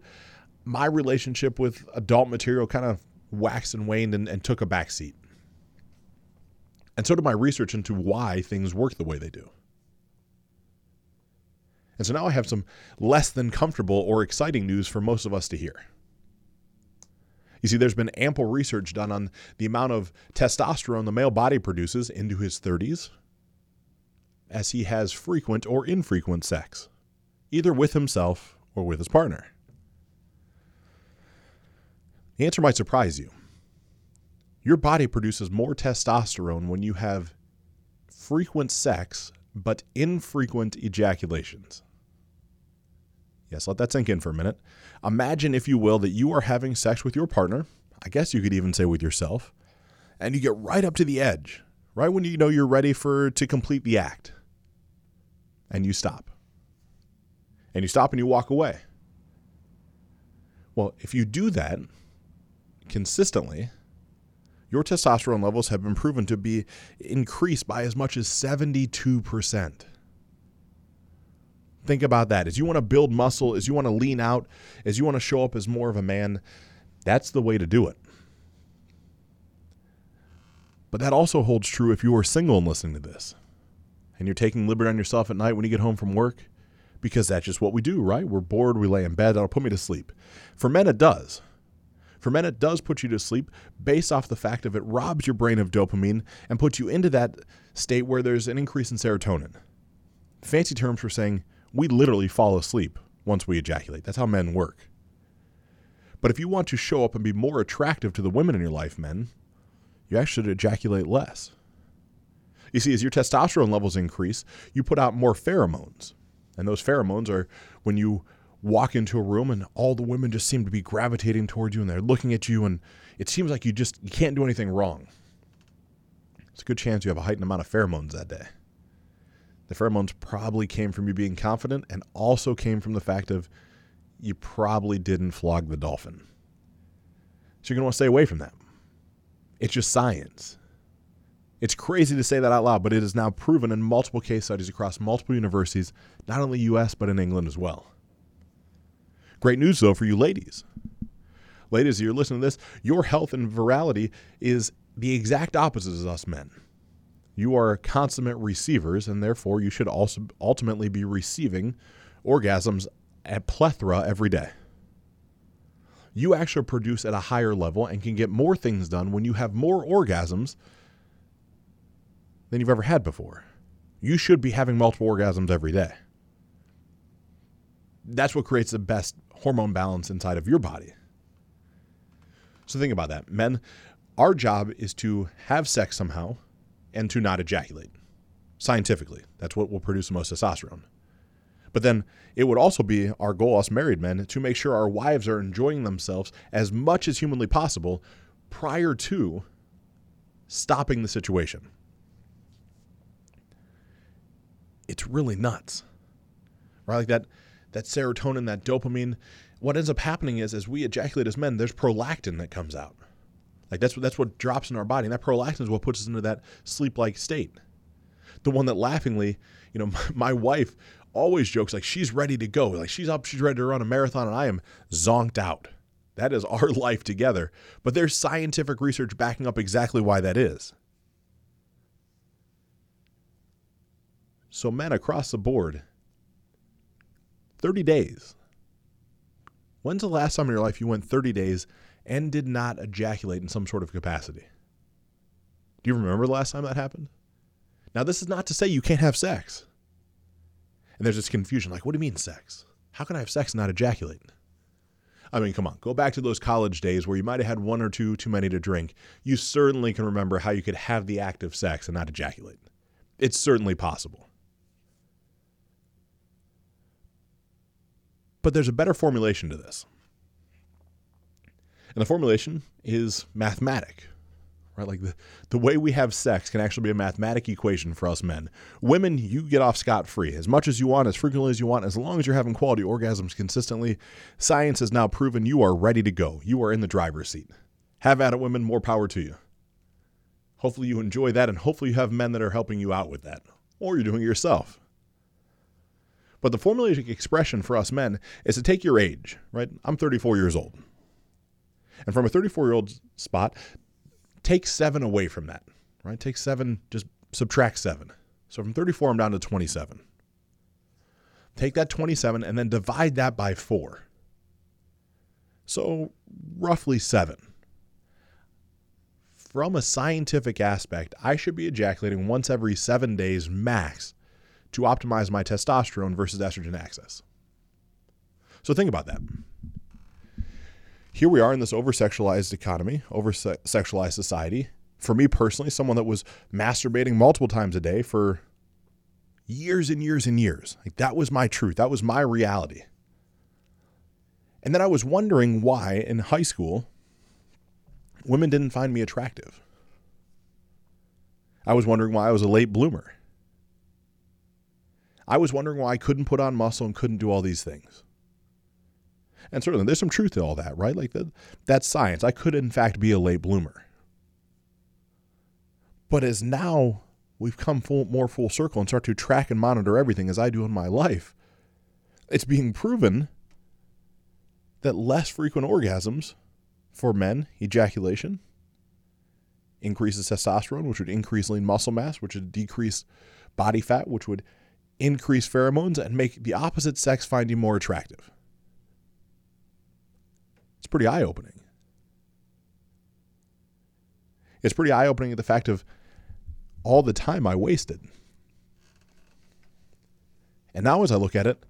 my 0.64 0.86
relationship 0.86 1.58
with 1.58 1.88
adult 1.94 2.28
material 2.28 2.66
kind 2.66 2.84
of 2.84 3.00
waxed 3.30 3.74
and 3.74 3.86
waned 3.86 4.14
and, 4.14 4.28
and 4.28 4.42
took 4.42 4.60
a 4.60 4.66
backseat. 4.66 5.14
And 6.96 7.06
so 7.06 7.14
did 7.14 7.24
my 7.24 7.32
research 7.32 7.74
into 7.74 7.94
why 7.94 8.42
things 8.42 8.74
work 8.74 8.96
the 8.96 9.04
way 9.04 9.18
they 9.18 9.30
do. 9.30 9.50
And 11.98 12.06
so 12.06 12.12
now 12.12 12.26
I 12.26 12.30
have 12.30 12.46
some 12.46 12.64
less 12.98 13.30
than 13.30 13.50
comfortable 13.50 13.96
or 13.96 14.22
exciting 14.22 14.66
news 14.66 14.86
for 14.86 15.00
most 15.00 15.24
of 15.24 15.32
us 15.32 15.48
to 15.48 15.56
hear. 15.56 15.74
You 17.62 17.68
see, 17.68 17.78
there's 17.78 17.94
been 17.94 18.10
ample 18.10 18.44
research 18.44 18.92
done 18.92 19.10
on 19.10 19.30
the 19.58 19.66
amount 19.66 19.92
of 19.92 20.12
testosterone 20.34 21.04
the 21.04 21.12
male 21.12 21.30
body 21.30 21.58
produces 21.58 22.10
into 22.10 22.36
his 22.36 22.60
30s 22.60 23.10
as 24.50 24.70
he 24.70 24.84
has 24.84 25.10
frequent 25.10 25.66
or 25.66 25.86
infrequent 25.86 26.44
sex 26.44 26.88
either 27.50 27.72
with 27.72 27.92
himself 27.92 28.56
or 28.74 28.84
with 28.84 28.98
his 28.98 29.08
partner? 29.08 29.46
The 32.36 32.46
answer 32.46 32.60
might 32.60 32.76
surprise 32.76 33.18
you. 33.18 33.30
Your 34.62 34.76
body 34.76 35.06
produces 35.06 35.50
more 35.50 35.74
testosterone 35.74 36.66
when 36.66 36.82
you 36.82 36.94
have 36.94 37.34
frequent 38.10 38.70
sex 38.70 39.32
but 39.54 39.82
infrequent 39.94 40.76
ejaculations. 40.76 41.82
Yes, 43.50 43.66
let 43.66 43.78
that 43.78 43.92
sink 43.92 44.08
in 44.08 44.20
for 44.20 44.30
a 44.30 44.34
minute. 44.34 44.58
Imagine, 45.04 45.54
if 45.54 45.68
you 45.68 45.78
will, 45.78 45.98
that 46.00 46.10
you 46.10 46.32
are 46.32 46.42
having 46.42 46.74
sex 46.74 47.04
with 47.04 47.16
your 47.16 47.26
partner. 47.26 47.64
I 48.04 48.08
guess 48.08 48.34
you 48.34 48.42
could 48.42 48.52
even 48.52 48.72
say 48.72 48.84
with 48.84 49.02
yourself. 49.02 49.52
And 50.20 50.34
you 50.34 50.40
get 50.40 50.56
right 50.56 50.84
up 50.84 50.96
to 50.96 51.04
the 51.04 51.20
edge, 51.20 51.62
right 51.94 52.08
when 52.08 52.24
you 52.24 52.36
know 52.36 52.48
you're 52.48 52.66
ready 52.66 52.92
for 52.92 53.30
to 53.30 53.46
complete 53.46 53.84
the 53.84 53.98
act. 53.98 54.32
And 55.70 55.86
you 55.86 55.92
stop 55.92 56.30
and 57.76 57.84
you 57.84 57.88
stop 57.88 58.10
and 58.10 58.18
you 58.18 58.26
walk 58.26 58.48
away. 58.48 58.78
Well, 60.74 60.94
if 60.98 61.12
you 61.12 61.26
do 61.26 61.50
that 61.50 61.78
consistently, 62.88 63.68
your 64.70 64.82
testosterone 64.82 65.44
levels 65.44 65.68
have 65.68 65.82
been 65.82 65.94
proven 65.94 66.24
to 66.24 66.38
be 66.38 66.64
increased 66.98 67.66
by 67.66 67.82
as 67.82 67.94
much 67.94 68.16
as 68.16 68.28
72%. 68.28 69.72
Think 71.84 72.02
about 72.02 72.30
that. 72.30 72.46
As 72.46 72.56
you 72.56 72.64
want 72.64 72.78
to 72.78 72.82
build 72.82 73.12
muscle, 73.12 73.54
as 73.54 73.68
you 73.68 73.74
want 73.74 73.86
to 73.86 73.92
lean 73.92 74.20
out, 74.20 74.46
as 74.86 74.98
you 74.98 75.04
want 75.04 75.16
to 75.16 75.20
show 75.20 75.44
up 75.44 75.54
as 75.54 75.68
more 75.68 75.90
of 75.90 75.96
a 75.96 76.02
man, 76.02 76.40
that's 77.04 77.30
the 77.30 77.42
way 77.42 77.58
to 77.58 77.66
do 77.66 77.86
it. 77.88 77.98
But 80.90 81.02
that 81.02 81.12
also 81.12 81.42
holds 81.42 81.68
true 81.68 81.92
if 81.92 82.02
you 82.02 82.16
are 82.16 82.24
single 82.24 82.56
and 82.56 82.66
listening 82.66 82.94
to 82.94 83.00
this 83.00 83.34
and 84.18 84.26
you're 84.26 84.34
taking 84.34 84.66
liberty 84.66 84.88
on 84.88 84.96
yourself 84.96 85.28
at 85.28 85.36
night 85.36 85.52
when 85.52 85.66
you 85.66 85.70
get 85.70 85.80
home 85.80 85.96
from 85.96 86.14
work 86.14 86.48
because 87.06 87.28
that's 87.28 87.46
just 87.46 87.60
what 87.60 87.72
we 87.72 87.80
do, 87.80 88.02
right? 88.02 88.28
We're 88.28 88.40
bored, 88.40 88.76
we 88.76 88.88
lay 88.88 89.04
in 89.04 89.14
bed, 89.14 89.36
that'll 89.36 89.46
put 89.46 89.62
me 89.62 89.70
to 89.70 89.78
sleep. 89.78 90.10
For 90.56 90.68
men, 90.68 90.88
it 90.88 90.98
does. 90.98 91.40
For 92.18 92.32
men, 92.32 92.44
it 92.44 92.58
does 92.58 92.80
put 92.80 93.04
you 93.04 93.08
to 93.10 93.18
sleep 93.20 93.48
based 93.80 94.10
off 94.10 94.26
the 94.26 94.34
fact 94.34 94.66
of 94.66 94.74
it 94.74 94.82
robs 94.84 95.24
your 95.24 95.34
brain 95.34 95.60
of 95.60 95.70
dopamine 95.70 96.22
and 96.48 96.58
puts 96.58 96.80
you 96.80 96.88
into 96.88 97.08
that 97.10 97.36
state 97.74 98.02
where 98.02 98.22
there's 98.22 98.48
an 98.48 98.58
increase 98.58 98.90
in 98.90 98.96
serotonin. 98.96 99.54
Fancy 100.42 100.74
terms 100.74 100.98
for 100.98 101.08
saying 101.08 101.44
we 101.72 101.86
literally 101.86 102.26
fall 102.26 102.58
asleep 102.58 102.98
once 103.24 103.46
we 103.46 103.56
ejaculate. 103.56 104.02
That's 104.02 104.18
how 104.18 104.26
men 104.26 104.52
work. 104.52 104.88
But 106.20 106.32
if 106.32 106.40
you 106.40 106.48
want 106.48 106.66
to 106.68 106.76
show 106.76 107.04
up 107.04 107.14
and 107.14 107.22
be 107.22 107.32
more 107.32 107.60
attractive 107.60 108.12
to 108.14 108.22
the 108.22 108.30
women 108.30 108.56
in 108.56 108.60
your 108.60 108.70
life, 108.70 108.98
men, 108.98 109.28
you 110.08 110.18
actually 110.18 110.42
should 110.42 110.50
ejaculate 110.50 111.06
less. 111.06 111.52
You 112.72 112.80
see, 112.80 112.92
as 112.92 113.04
your 113.04 113.12
testosterone 113.12 113.70
levels 113.70 113.96
increase, 113.96 114.44
you 114.72 114.82
put 114.82 114.98
out 114.98 115.14
more 115.14 115.34
pheromones. 115.34 116.14
And 116.56 116.66
those 116.66 116.82
pheromones 116.82 117.28
are 117.28 117.48
when 117.82 117.96
you 117.96 118.24
walk 118.62 118.96
into 118.96 119.18
a 119.18 119.22
room 119.22 119.50
and 119.50 119.64
all 119.74 119.94
the 119.94 120.02
women 120.02 120.30
just 120.30 120.46
seem 120.46 120.64
to 120.64 120.70
be 120.70 120.80
gravitating 120.80 121.46
towards 121.46 121.74
you 121.74 121.82
and 121.82 121.90
they're 121.90 122.00
looking 122.00 122.32
at 122.32 122.48
you 122.48 122.64
and 122.64 122.80
it 123.18 123.28
seems 123.28 123.50
like 123.50 123.64
you 123.64 123.72
just 123.72 123.98
you 124.02 124.10
can't 124.10 124.34
do 124.34 124.44
anything 124.44 124.68
wrong. 124.68 125.06
It's 126.52 126.62
a 126.62 126.64
good 126.64 126.78
chance 126.78 127.04
you 127.04 127.10
have 127.10 127.18
a 127.18 127.22
heightened 127.22 127.42
amount 127.42 127.60
of 127.60 127.70
pheromones 127.70 128.12
that 128.12 128.28
day. 128.28 128.46
The 129.68 129.74
pheromones 129.74 130.12
probably 130.20 130.66
came 130.66 130.92
from 130.92 131.08
you 131.08 131.14
being 131.14 131.36
confident 131.36 131.84
and 131.90 132.02
also 132.14 132.54
came 132.54 132.80
from 132.80 132.92
the 132.92 133.00
fact 133.00 133.30
of 133.30 133.48
you 134.20 134.34
probably 134.34 134.98
didn't 134.98 135.32
flog 135.32 135.68
the 135.68 135.76
dolphin. 135.76 136.22
So 137.62 137.72
you're 137.72 137.76
going 137.76 137.82
to 137.82 137.84
want 137.84 137.92
to 137.94 137.96
stay 137.96 138.06
away 138.06 138.26
from 138.26 138.38
that. 138.38 138.54
It's 139.60 139.72
just 139.74 139.90
science. 139.90 140.58
It's 141.60 141.74
crazy 141.74 142.14
to 142.14 142.24
say 142.24 142.38
that 142.38 142.52
out 142.52 142.64
loud, 142.64 142.82
but 142.82 142.92
it 142.92 143.02
is 143.02 143.14
now 143.14 143.30
proven 143.30 143.72
in 143.72 143.82
multiple 143.82 144.20
case 144.20 144.44
studies 144.46 144.68
across 144.68 145.00
multiple 145.00 145.34
universities, 145.34 145.92
not 146.28 146.40
only 146.40 146.60
US, 146.60 146.94
but 146.94 147.08
in 147.08 147.18
England 147.18 147.48
as 147.48 147.56
well. 147.56 147.86
Great 149.40 149.58
news, 149.58 149.80
though, 149.80 149.94
for 149.94 150.04
you 150.04 150.16
ladies. 150.16 150.64
Ladies, 151.70 152.00
you're 152.00 152.14
listening 152.14 152.40
to 152.40 152.46
this, 152.46 152.58
your 152.82 153.04
health 153.04 153.32
and 153.32 153.50
virality 153.50 154.10
is 154.40 154.70
the 154.96 155.14
exact 155.14 155.56
opposite 155.56 155.92
as 155.92 156.06
us 156.06 156.26
men. 156.26 156.50
You 157.34 157.54
are 157.56 157.76
consummate 157.76 158.36
receivers, 158.36 159.08
and 159.08 159.22
therefore 159.22 159.60
you 159.60 159.68
should 159.68 159.88
also 159.88 160.26
ultimately 160.40 160.88
be 160.88 161.04
receiving 161.04 161.74
orgasms 162.24 162.86
at 163.24 163.46
plethora 163.46 164.06
every 164.06 164.28
day. 164.28 164.50
You 166.14 166.34
actually 166.34 166.64
produce 166.64 167.04
at 167.04 167.12
a 167.12 167.20
higher 167.20 167.54
level 167.54 167.84
and 167.84 168.02
can 168.02 168.14
get 168.14 168.30
more 168.30 168.56
things 168.56 168.88
done 168.88 169.12
when 169.12 169.24
you 169.24 169.34
have 169.34 169.54
more 169.54 169.84
orgasms 169.84 170.56
than 172.50 172.60
you've 172.60 172.70
ever 172.70 172.82
had 172.82 173.02
before. 173.02 173.44
You 174.00 174.16
should 174.16 174.40
be 174.40 174.50
having 174.52 174.76
multiple 174.76 175.06
orgasms 175.06 175.50
every 175.50 175.72
day. 175.72 175.92
That's 178.04 178.34
what 178.34 178.44
creates 178.44 178.70
the 178.70 178.78
best 178.78 179.16
hormone 179.32 179.72
balance 179.72 180.10
inside 180.10 180.38
of 180.38 180.46
your 180.46 180.58
body. 180.58 180.94
So 182.66 182.78
think 182.78 182.92
about 182.92 183.08
that. 183.08 183.30
Men, 183.30 183.60
our 184.18 184.34
job 184.34 184.72
is 184.78 184.94
to 184.94 185.28
have 185.46 185.68
sex 185.68 185.96
somehow 185.96 186.36
and 186.94 187.10
to 187.10 187.20
not 187.20 187.40
ejaculate. 187.40 187.90
Scientifically, 188.58 189.22
that's 189.38 189.56
what 189.56 189.70
will 189.70 189.80
produce 189.80 190.08
the 190.08 190.14
most 190.14 190.32
testosterone. 190.32 190.82
But 191.72 191.82
then 191.82 192.04
it 192.36 192.44
would 192.44 192.58
also 192.58 192.82
be 192.82 193.10
our 193.20 193.34
goal, 193.34 193.58
us 193.58 193.70
married 193.70 194.00
men, 194.00 194.24
to 194.24 194.40
make 194.40 194.56
sure 194.56 194.74
our 194.74 194.88
wives 194.88 195.28
are 195.28 195.40
enjoying 195.40 195.84
themselves 195.84 196.32
as 196.50 196.72
much 196.72 197.06
as 197.06 197.18
humanly 197.18 197.46
possible 197.46 198.02
prior 198.48 198.94
to 198.94 199.44
stopping 200.48 201.02
the 201.02 201.08
situation. 201.08 201.68
It's 204.88 205.06
really 205.06 205.36
nuts. 205.36 205.84
Right? 206.86 206.96
Like 206.96 207.08
that 207.08 207.26
that 207.72 207.84
serotonin, 207.84 208.46
that 208.46 208.64
dopamine, 208.64 209.16
what 209.60 209.76
ends 209.76 209.90
up 209.90 209.98
happening 209.98 210.38
is 210.38 210.54
as 210.54 210.68
we 210.68 210.84
ejaculate 210.84 211.26
as 211.26 211.36
men, 211.36 211.56
there's 211.56 211.72
prolactin 211.72 212.38
that 212.38 212.50
comes 212.50 212.74
out. 212.74 212.96
Like 213.70 213.80
that's 213.80 213.96
what 213.96 214.02
that's 214.02 214.18
what 214.18 214.38
drops 214.38 214.70
in 214.70 214.76
our 214.76 214.84
body, 214.84 215.06
and 215.06 215.12
that 215.12 215.22
prolactin 215.22 215.62
is 215.62 215.70
what 215.70 215.82
puts 215.82 216.00
us 216.00 216.06
into 216.06 216.20
that 216.20 216.40
sleep-like 216.64 217.18
state. 217.18 217.52
The 218.44 218.50
one 218.50 218.66
that 218.66 218.76
laughingly, 218.76 219.38
you 219.72 219.78
know, 219.78 219.86
my, 219.86 220.00
my 220.14 220.32
wife 220.32 220.76
always 221.12 221.48
jokes 221.48 221.72
like 221.72 221.84
she's 221.84 222.12
ready 222.12 222.36
to 222.36 222.46
go, 222.46 222.68
like 222.68 222.90
she's 222.90 223.08
up, 223.08 223.24
she's 223.24 223.40
ready 223.40 223.56
to 223.56 223.64
run 223.64 223.82
a 223.82 223.84
marathon, 223.84 224.26
and 224.26 224.36
I 224.36 224.46
am 224.46 224.60
zonked 224.90 225.38
out. 225.38 225.68
That 226.14 226.32
is 226.32 226.44
our 226.46 226.68
life 226.68 227.02
together. 227.02 227.50
But 227.82 227.94
there's 227.94 228.14
scientific 228.14 228.80
research 228.80 229.16
backing 229.16 229.46
up 229.46 229.58
exactly 229.58 230.00
why 230.00 230.20
that 230.20 230.36
is. 230.36 230.72
So, 234.56 234.70
men 234.70 234.90
across 234.90 235.30
the 235.30 235.36
board, 235.36 235.82
30 237.58 237.82
days. 237.82 238.34
When's 239.82 240.00
the 240.00 240.08
last 240.08 240.34
time 240.34 240.46
in 240.46 240.52
your 240.52 240.62
life 240.62 240.80
you 240.80 240.86
went 240.86 241.04
30 241.04 241.30
days 241.34 241.66
and 242.06 242.32
did 242.32 242.48
not 242.48 242.78
ejaculate 242.78 243.42
in 243.42 243.48
some 243.48 243.66
sort 243.66 243.82
of 243.82 243.92
capacity? 243.92 244.46
Do 245.82 245.90
you 245.90 245.94
remember 245.94 246.24
the 246.24 246.32
last 246.32 246.52
time 246.52 246.64
that 246.64 246.74
happened? 246.74 247.08
Now, 247.94 248.02
this 248.02 248.22
is 248.22 248.28
not 248.28 248.46
to 248.46 248.54
say 248.54 248.66
you 248.66 248.80
can't 248.80 249.00
have 249.00 249.14
sex. 249.14 249.66
And 250.96 251.04
there's 251.04 251.16
this 251.16 251.28
confusion 251.28 251.70
like, 251.70 251.84
what 251.84 251.92
do 251.92 251.96
you 251.96 252.00
mean 252.00 252.16
sex? 252.16 252.64
How 252.92 253.04
can 253.04 253.16
I 253.16 253.18
have 253.18 253.28
sex 253.28 253.52
and 253.52 253.60
not 253.60 253.68
ejaculate? 253.68 254.22
I 255.34 255.40
mean, 255.40 255.52
come 255.52 255.66
on, 255.66 255.76
go 255.82 255.92
back 255.92 256.14
to 256.14 256.22
those 256.22 256.38
college 256.38 256.80
days 256.80 257.06
where 257.06 257.18
you 257.18 257.22
might 257.22 257.40
have 257.40 257.46
had 257.46 257.60
one 257.60 257.82
or 257.82 257.90
two 257.90 258.16
too 258.16 258.30
many 258.30 258.48
to 258.48 258.58
drink. 258.58 258.94
You 259.22 259.36
certainly 259.36 259.92
can 259.92 260.06
remember 260.06 260.38
how 260.38 260.52
you 260.52 260.62
could 260.62 260.76
have 260.76 261.06
the 261.06 261.20
act 261.20 261.42
of 261.42 261.54
sex 261.54 261.88
and 261.88 261.94
not 261.94 262.08
ejaculate. 262.08 262.56
It's 263.18 263.38
certainly 263.38 263.74
possible. 263.74 264.30
But 268.46 268.54
there's 268.54 268.68
a 268.68 268.72
better 268.72 268.94
formulation 268.94 269.50
to 269.50 269.56
this. 269.56 269.86
And 271.96 272.00
the 272.00 272.06
formulation 272.06 272.62
is 272.84 273.26
mathematic 273.34 274.06
right? 274.76 274.86
Like 274.86 275.00
the, 275.00 275.14
the 275.50 275.58
way 275.58 275.76
we 275.76 275.90
have 275.92 276.14
sex 276.14 276.48
can 276.48 276.60
actually 276.60 276.84
be 276.84 276.90
a 276.90 276.94
mathematic 276.94 277.48
equation 277.48 277.92
for 277.92 278.06
us 278.06 278.22
men. 278.22 278.48
Women, 278.80 279.18
you 279.18 279.42
get 279.42 279.62
off 279.62 279.76
scot 279.76 280.06
free 280.06 280.32
as 280.32 280.46
much 280.46 280.68
as 280.68 280.78
you 280.78 280.86
want, 280.86 281.08
as 281.08 281.16
frequently 281.16 281.50
as 281.50 281.58
you 281.58 281.66
want, 281.66 281.86
as 281.86 281.96
long 281.96 282.20
as 282.20 282.26
you're 282.26 282.36
having 282.36 282.54
quality 282.54 282.84
orgasms 282.84 283.34
consistently. 283.34 283.98
Science 284.38 284.78
has 284.78 284.92
now 284.92 285.08
proven 285.08 285.44
you 285.44 285.60
are 285.60 285.74
ready 285.74 286.04
to 286.04 286.12
go. 286.12 286.40
You 286.44 286.62
are 286.62 286.72
in 286.72 286.82
the 286.82 286.86
driver's 286.86 287.30
seat. 287.30 287.50
Have 288.00 288.20
at 288.20 288.32
it, 288.32 288.38
women. 288.38 288.62
More 288.62 288.80
power 288.80 289.08
to 289.08 289.20
you. 289.20 289.34
Hopefully, 290.58 290.86
you 290.86 291.00
enjoy 291.00 291.32
that, 291.32 291.48
and 291.48 291.58
hopefully, 291.58 291.90
you 291.90 291.96
have 291.96 292.12
men 292.12 292.30
that 292.30 292.42
are 292.42 292.50
helping 292.50 292.78
you 292.78 292.92
out 292.92 293.10
with 293.10 293.22
that, 293.22 293.42
or 293.80 293.96
you're 293.96 294.04
doing 294.04 294.22
it 294.22 294.26
yourself. 294.26 294.78
But 296.46 296.52
the 296.52 296.58
formulaic 296.58 297.08
expression 297.08 297.60
for 297.60 297.76
us 297.76 297.90
men 297.90 298.20
is 298.44 298.54
to 298.54 298.62
take 298.62 298.84
your 298.84 299.00
age, 299.00 299.36
right? 299.50 299.68
I'm 299.84 299.96
34 299.96 300.36
years 300.36 300.54
old. 300.54 300.74
And 302.06 302.14
from 302.14 302.24
a 302.24 302.28
34 302.28 302.66
year 302.66 302.72
old 302.72 303.00
spot, 303.16 303.56
take 304.44 304.64
seven 304.64 305.02
away 305.02 305.26
from 305.26 305.46
that, 305.46 305.64
right? 306.04 306.20
Take 306.20 306.36
seven, 306.36 306.82
just 306.88 307.06
subtract 307.32 307.78
seven. 307.78 308.12
So 308.48 308.62
from 308.62 308.74
34, 308.74 309.10
I'm 309.10 309.16
down 309.16 309.32
to 309.32 309.40
27. 309.40 309.98
Take 311.56 311.74
that 311.74 311.90
27 311.90 312.44
and 312.44 312.56
then 312.56 312.68
divide 312.68 313.16
that 313.16 313.36
by 313.36 313.56
four. 313.56 314.04
So 315.64 316.12
roughly 316.56 317.00
seven. 317.00 317.38
From 319.34 319.74
a 319.74 319.82
scientific 319.82 320.60
aspect, 320.60 321.12
I 321.20 321.34
should 321.34 321.56
be 321.56 321.66
ejaculating 321.66 322.28
once 322.28 322.48
every 322.48 322.76
seven 322.76 323.16
days 323.16 323.50
max 323.50 324.14
to 324.76 324.82
optimize 324.82 325.30
my 325.30 325.42
testosterone 325.42 326.14
versus 326.14 326.40
estrogen 326.40 326.78
access. 326.78 327.22
So 328.62 328.72
think 328.72 328.88
about 328.88 329.06
that 329.06 329.20
here 331.16 331.30
we 331.30 331.40
are 331.40 331.54
in 331.54 331.60
this 331.60 331.72
over 331.72 331.92
sexualized 331.92 332.52
economy, 332.52 333.02
over 333.10 333.32
sexualized 333.32 334.12
society. 334.12 334.68
For 334.98 335.14
me 335.14 335.26
personally, 335.26 335.70
someone 335.70 335.96
that 335.96 336.04
was 336.04 336.24
masturbating 336.52 337.14
multiple 337.14 337.48
times 337.48 337.74
a 337.74 337.80
day 337.80 338.02
for 338.02 338.40
years 339.46 339.88
and 339.88 340.02
years 340.02 340.26
and 340.26 340.38
years. 340.38 340.76
Like 340.84 340.96
that 340.96 341.16
was 341.16 341.30
my 341.30 341.48
truth. 341.48 341.76
That 341.76 341.88
was 341.88 342.02
my 342.02 342.20
reality. 342.20 342.82
And 344.62 344.74
then 344.74 344.82
I 344.82 344.86
was 344.88 345.06
wondering 345.06 345.62
why 345.62 345.94
in 346.06 346.18
high 346.18 346.42
school 346.42 346.86
women 348.26 348.50
didn't 348.50 348.70
find 348.70 348.92
me 348.92 349.00
attractive. 349.00 349.62
I 351.66 351.72
was 351.72 351.86
wondering 351.86 352.12
why 352.12 352.28
I 352.28 352.32
was 352.32 352.42
a 352.42 352.48
late 352.48 352.74
bloomer. 352.74 353.14
I 355.28 355.36
was 355.36 355.52
wondering 355.52 355.78
why 355.78 355.92
I 355.92 355.96
couldn't 355.96 356.26
put 356.26 356.40
on 356.40 356.54
muscle 356.54 356.86
and 356.86 356.94
couldn't 356.94 357.18
do 357.18 357.30
all 357.30 357.42
these 357.42 357.64
things. 357.64 358.02
And 359.52 359.62
certainly 359.62 359.86
there's 359.86 359.98
some 359.98 360.08
truth 360.08 360.32
to 360.32 360.42
all 360.42 360.54
that, 360.56 360.76
right? 360.76 360.96
Like 360.96 361.12
the, 361.12 361.30
that's 361.66 361.86
science. 361.86 362.24
I 362.24 362.30
could, 362.30 362.54
in 362.54 362.70
fact, 362.70 363.00
be 363.00 363.10
a 363.10 363.18
late 363.18 363.42
bloomer. 363.42 363.84
But 366.08 366.24
as 366.24 366.42
now 366.42 367.02
we've 367.38 367.56
come 367.56 367.80
full, 367.80 368.04
more 368.06 368.28
full 368.28 368.48
circle 368.48 368.80
and 368.80 368.88
start 368.88 369.04
to 369.04 369.14
track 369.14 369.50
and 369.50 369.60
monitor 369.60 369.98
everything 369.98 370.28
as 370.28 370.38
I 370.38 370.50
do 370.50 370.64
in 370.64 370.70
my 370.70 370.86
life, 370.86 371.34
it's 372.28 372.44
being 372.44 372.72
proven 372.72 373.28
that 374.82 374.94
less 374.94 375.28
frequent 375.28 375.68
orgasms 375.68 376.34
for 376.92 377.12
men, 377.12 377.46
ejaculation, 377.60 378.40
increases 379.80 380.28
testosterone, 380.28 380.84
which 380.84 380.98
would 380.98 381.08
increase 381.08 381.50
lean 381.50 381.64
muscle 381.64 381.92
mass, 381.92 382.22
which 382.22 382.34
would 382.34 382.52
decrease 382.52 383.04
body 383.56 383.80
fat, 383.80 384.08
which 384.08 384.26
would 384.26 384.42
increase 384.98 385.48
pheromones 385.48 385.98
and 385.98 386.16
make 386.16 386.42
the 386.42 386.54
opposite 386.54 386.98
sex 386.98 387.24
find 387.24 387.50
you 387.50 387.56
more 387.56 387.76
attractive. 387.76 388.30
It's 390.78 390.86
pretty 390.86 391.06
eye 391.06 391.22
opening. 391.22 391.60
It's 394.62 394.74
pretty 394.74 394.92
eye 394.92 395.06
opening 395.06 395.34
the 395.36 395.42
fact 395.42 395.68
of 395.68 395.84
all 396.82 397.02
the 397.02 397.12
time 397.12 397.46
I 397.46 397.54
wasted. 397.54 398.00
And 400.74 400.84
now, 400.84 401.02
as 401.02 401.10
I 401.10 401.16
look 401.16 401.34
at 401.34 401.46
it, 401.46 401.64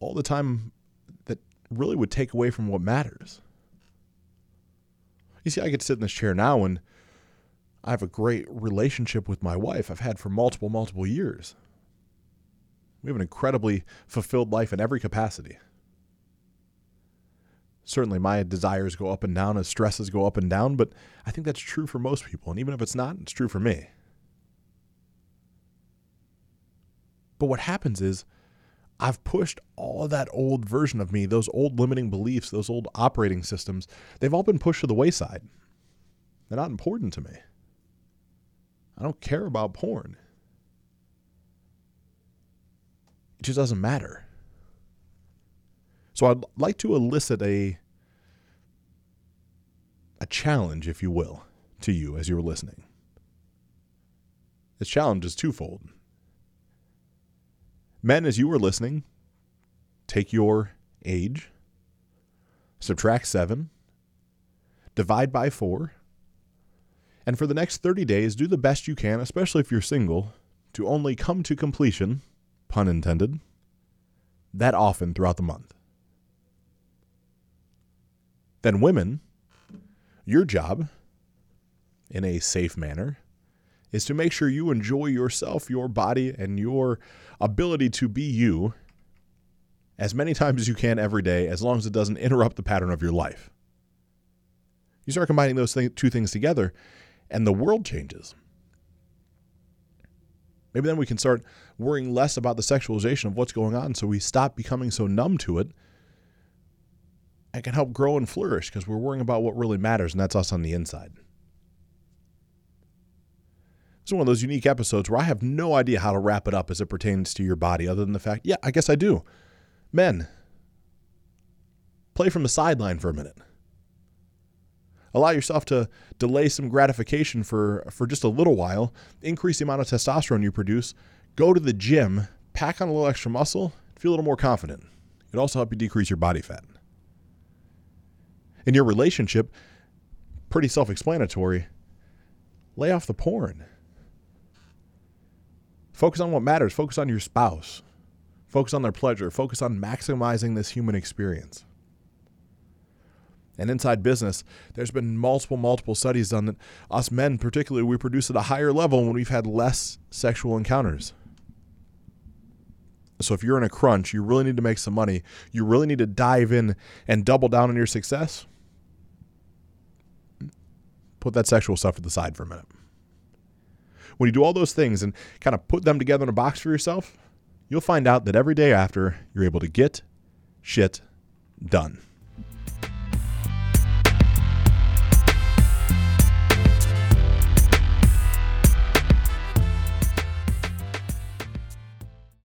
all 0.00 0.14
the 0.14 0.22
time 0.22 0.72
that 1.26 1.38
really 1.70 1.94
would 1.94 2.10
take 2.10 2.32
away 2.32 2.50
from 2.50 2.68
what 2.68 2.80
matters. 2.80 3.40
You 5.44 5.50
see, 5.50 5.60
I 5.60 5.70
to 5.70 5.84
sit 5.84 5.94
in 5.94 6.00
this 6.00 6.12
chair 6.12 6.34
now 6.34 6.64
and 6.64 6.80
I 7.84 7.90
have 7.90 8.02
a 8.02 8.06
great 8.06 8.46
relationship 8.48 9.28
with 9.28 9.42
my 9.42 9.56
wife 9.56 9.90
I've 9.90 10.00
had 10.00 10.18
for 10.18 10.28
multiple, 10.28 10.68
multiple 10.68 11.06
years. 11.06 11.54
We 13.02 13.08
have 13.08 13.16
an 13.16 13.22
incredibly 13.22 13.84
fulfilled 14.06 14.52
life 14.52 14.72
in 14.72 14.80
every 14.80 15.00
capacity 15.00 15.58
certainly 17.84 18.18
my 18.18 18.42
desires 18.42 18.96
go 18.96 19.10
up 19.10 19.24
and 19.24 19.34
down 19.34 19.56
as 19.56 19.68
stresses 19.68 20.10
go 20.10 20.26
up 20.26 20.36
and 20.36 20.48
down, 20.48 20.76
but 20.76 20.92
I 21.26 21.30
think 21.30 21.44
that's 21.44 21.60
true 21.60 21.86
for 21.86 21.98
most 21.98 22.24
people. 22.24 22.50
And 22.50 22.60
even 22.60 22.74
if 22.74 22.82
it's 22.82 22.94
not, 22.94 23.16
it's 23.20 23.32
true 23.32 23.48
for 23.48 23.60
me. 23.60 23.88
But 27.38 27.46
what 27.46 27.60
happens 27.60 28.00
is 28.00 28.24
I've 29.00 29.22
pushed 29.24 29.58
all 29.74 30.06
that 30.08 30.28
old 30.32 30.64
version 30.64 31.00
of 31.00 31.12
me, 31.12 31.26
those 31.26 31.48
old 31.52 31.80
limiting 31.80 32.08
beliefs, 32.08 32.50
those 32.50 32.70
old 32.70 32.86
operating 32.94 33.42
systems, 33.42 33.88
they've 34.20 34.32
all 34.32 34.44
been 34.44 34.60
pushed 34.60 34.82
to 34.82 34.86
the 34.86 34.94
wayside. 34.94 35.42
They're 36.48 36.56
not 36.56 36.70
important 36.70 37.12
to 37.14 37.20
me. 37.20 37.32
I 38.96 39.02
don't 39.02 39.20
care 39.20 39.46
about 39.46 39.74
porn. 39.74 40.16
It 43.42 43.46
just 43.46 43.58
doesn't 43.58 43.80
matter. 43.80 44.24
So 46.14 46.26
I'd 46.26 46.44
like 46.56 46.78
to 46.78 46.94
elicit 46.94 47.42
a 47.42 47.76
a 50.20 50.26
challenge, 50.26 50.86
if 50.86 51.02
you 51.02 51.10
will, 51.10 51.42
to 51.80 51.90
you 51.90 52.16
as 52.16 52.28
you're 52.28 52.40
listening. 52.40 52.84
This 54.78 54.86
challenge 54.86 55.24
is 55.24 55.34
twofold. 55.34 55.80
Men, 58.00 58.26
as 58.26 58.38
you 58.38 58.46
were 58.46 58.60
listening, 58.60 59.02
take 60.06 60.32
your 60.32 60.70
age, 61.04 61.50
subtract 62.78 63.26
seven, 63.26 63.70
divide 64.94 65.32
by 65.32 65.50
four, 65.50 65.94
and 67.26 67.36
for 67.36 67.48
the 67.48 67.54
next 67.54 67.82
30 67.82 68.04
days, 68.04 68.36
do 68.36 68.46
the 68.46 68.56
best 68.56 68.86
you 68.86 68.94
can, 68.94 69.18
especially 69.18 69.62
if 69.62 69.72
you're 69.72 69.80
single, 69.80 70.32
to 70.74 70.86
only 70.86 71.16
come 71.16 71.42
to 71.42 71.56
completion, 71.56 72.22
pun 72.72 72.88
intended, 72.88 73.38
that 74.52 74.74
often 74.74 75.12
throughout 75.12 75.36
the 75.36 75.42
month. 75.42 75.74
Then 78.62 78.80
women, 78.80 79.20
your 80.24 80.44
job, 80.44 80.88
in 82.10 82.24
a 82.24 82.38
safe 82.38 82.76
manner, 82.76 83.18
is 83.92 84.06
to 84.06 84.14
make 84.14 84.32
sure 84.32 84.48
you 84.48 84.70
enjoy 84.70 85.06
yourself, 85.06 85.68
your 85.68 85.86
body, 85.86 86.34
and 86.36 86.58
your 86.58 86.98
ability 87.40 87.90
to 87.90 88.08
be 88.08 88.22
you 88.22 88.72
as 89.98 90.14
many 90.14 90.32
times 90.32 90.62
as 90.62 90.68
you 90.68 90.74
can 90.74 90.98
every 90.98 91.22
day, 91.22 91.48
as 91.48 91.62
long 91.62 91.76
as 91.76 91.84
it 91.84 91.92
doesn't 91.92 92.16
interrupt 92.16 92.56
the 92.56 92.62
pattern 92.62 92.90
of 92.90 93.02
your 93.02 93.12
life. 93.12 93.50
You 95.04 95.12
start 95.12 95.26
combining 95.26 95.56
those 95.56 95.74
th- 95.74 95.94
two 95.94 96.08
things 96.08 96.30
together, 96.30 96.72
and 97.30 97.46
the 97.46 97.52
world 97.52 97.84
changes. 97.84 98.34
Maybe 100.72 100.86
then 100.86 100.96
we 100.96 101.06
can 101.06 101.18
start 101.18 101.42
worrying 101.82 102.14
less 102.14 102.36
about 102.36 102.56
the 102.56 102.62
sexualization 102.62 103.26
of 103.26 103.36
what's 103.36 103.52
going 103.52 103.74
on 103.74 103.94
so 103.94 104.06
we 104.06 104.18
stop 104.18 104.56
becoming 104.56 104.90
so 104.90 105.06
numb 105.06 105.38
to 105.38 105.58
it 105.58 105.68
and 107.54 107.62
can 107.62 107.74
help 107.74 107.92
grow 107.92 108.16
and 108.16 108.28
flourish 108.28 108.70
because 108.70 108.86
we're 108.86 108.96
worrying 108.96 109.20
about 109.20 109.42
what 109.42 109.56
really 109.56 109.78
matters, 109.78 110.12
and 110.12 110.20
that's 110.20 110.36
us 110.36 110.52
on 110.52 110.62
the 110.62 110.72
inside. 110.72 111.12
It's 114.02 114.12
one 114.12 114.20
of 114.20 114.26
those 114.26 114.42
unique 114.42 114.66
episodes 114.66 115.08
where 115.08 115.20
I 115.20 115.24
have 115.24 115.42
no 115.42 115.74
idea 115.74 116.00
how 116.00 116.12
to 116.12 116.18
wrap 116.18 116.48
it 116.48 116.54
up 116.54 116.70
as 116.70 116.80
it 116.80 116.86
pertains 116.86 117.34
to 117.34 117.44
your 117.44 117.56
body, 117.56 117.86
other 117.86 118.04
than 118.04 118.14
the 118.14 118.18
fact, 118.18 118.42
yeah, 118.44 118.56
I 118.62 118.70
guess 118.70 118.90
I 118.90 118.94
do. 118.94 119.22
Men, 119.92 120.26
play 122.14 122.30
from 122.30 122.42
the 122.42 122.48
sideline 122.48 122.98
for 122.98 123.10
a 123.10 123.14
minute. 123.14 123.36
Allow 125.14 125.30
yourself 125.30 125.66
to 125.66 125.88
delay 126.18 126.48
some 126.48 126.70
gratification 126.70 127.42
for, 127.42 127.84
for 127.90 128.06
just 128.06 128.24
a 128.24 128.28
little 128.28 128.56
while, 128.56 128.94
increase 129.20 129.58
the 129.58 129.64
amount 129.64 129.82
of 129.82 129.86
testosterone 129.86 130.42
you 130.42 130.50
produce, 130.50 130.94
go 131.36 131.52
to 131.52 131.60
the 131.60 131.72
gym, 131.72 132.28
pack 132.52 132.80
on 132.80 132.88
a 132.88 132.92
little 132.92 133.08
extra 133.08 133.30
muscle, 133.30 133.72
feel 133.96 134.10
a 134.10 134.12
little 134.12 134.24
more 134.24 134.36
confident. 134.36 134.84
It 135.32 135.38
also 135.38 135.58
help 135.58 135.72
you 135.72 135.78
decrease 135.78 136.10
your 136.10 136.16
body 136.18 136.42
fat. 136.42 136.64
In 138.66 138.74
your 138.74 138.84
relationship, 138.84 139.52
pretty 140.50 140.68
self 140.68 140.90
explanatory. 140.90 141.66
Lay 142.76 142.90
off 142.90 143.06
the 143.06 143.14
porn. 143.14 143.64
Focus 145.92 146.20
on 146.20 146.32
what 146.32 146.42
matters. 146.42 146.72
Focus 146.72 146.98
on 146.98 147.08
your 147.08 147.20
spouse. 147.20 147.82
Focus 148.46 148.74
on 148.74 148.82
their 148.82 148.92
pleasure. 148.92 149.30
Focus 149.30 149.62
on 149.62 149.80
maximizing 149.80 150.54
this 150.54 150.70
human 150.70 150.94
experience. 150.94 151.64
And 153.58 153.70
inside 153.70 154.02
business, 154.02 154.44
there's 154.74 154.90
been 154.90 155.16
multiple, 155.16 155.56
multiple 155.56 155.94
studies 155.94 156.30
done 156.30 156.46
that 156.46 156.56
us 156.90 157.10
men, 157.10 157.38
particularly, 157.38 157.86
we 157.86 157.98
produce 157.98 158.30
at 158.30 158.36
a 158.36 158.42
higher 158.42 158.72
level 158.72 159.04
when 159.04 159.12
we've 159.12 159.28
had 159.28 159.46
less 159.46 159.98
sexual 160.10 160.56
encounters. 160.56 161.12
So 163.22 163.34
if 163.34 163.42
you're 163.42 163.58
in 163.58 163.64
a 163.64 163.68
crunch, 163.68 164.12
you 164.12 164.22
really 164.22 164.44
need 164.44 164.56
to 164.56 164.62
make 164.62 164.78
some 164.78 164.94
money, 164.94 165.22
you 165.50 165.64
really 165.64 165.86
need 165.86 165.98
to 165.98 166.06
dive 166.06 166.52
in 166.52 166.76
and 167.08 167.24
double 167.24 167.48
down 167.48 167.70
on 167.70 167.76
your 167.76 167.86
success, 167.86 168.46
put 171.20 171.34
that 171.34 171.46
sexual 171.46 171.76
stuff 171.76 171.96
to 171.96 172.02
the 172.02 172.10
side 172.10 172.36
for 172.36 172.42
a 172.42 172.46
minute. 172.46 172.66
When 174.18 174.28
you 174.28 174.32
do 174.32 174.44
all 174.44 174.52
those 174.52 174.72
things 174.72 175.02
and 175.02 175.14
kind 175.40 175.54
of 175.54 175.66
put 175.68 175.84
them 175.84 175.98
together 175.98 176.22
in 176.22 176.28
a 176.28 176.32
box 176.32 176.60
for 176.60 176.70
yourself, 176.70 177.16
you'll 177.68 177.80
find 177.80 178.06
out 178.06 178.24
that 178.26 178.36
every 178.36 178.54
day 178.54 178.72
after, 178.72 179.16
you're 179.34 179.44
able 179.44 179.60
to 179.60 179.68
get 179.68 180.02
shit 180.60 181.00
done. 181.64 181.98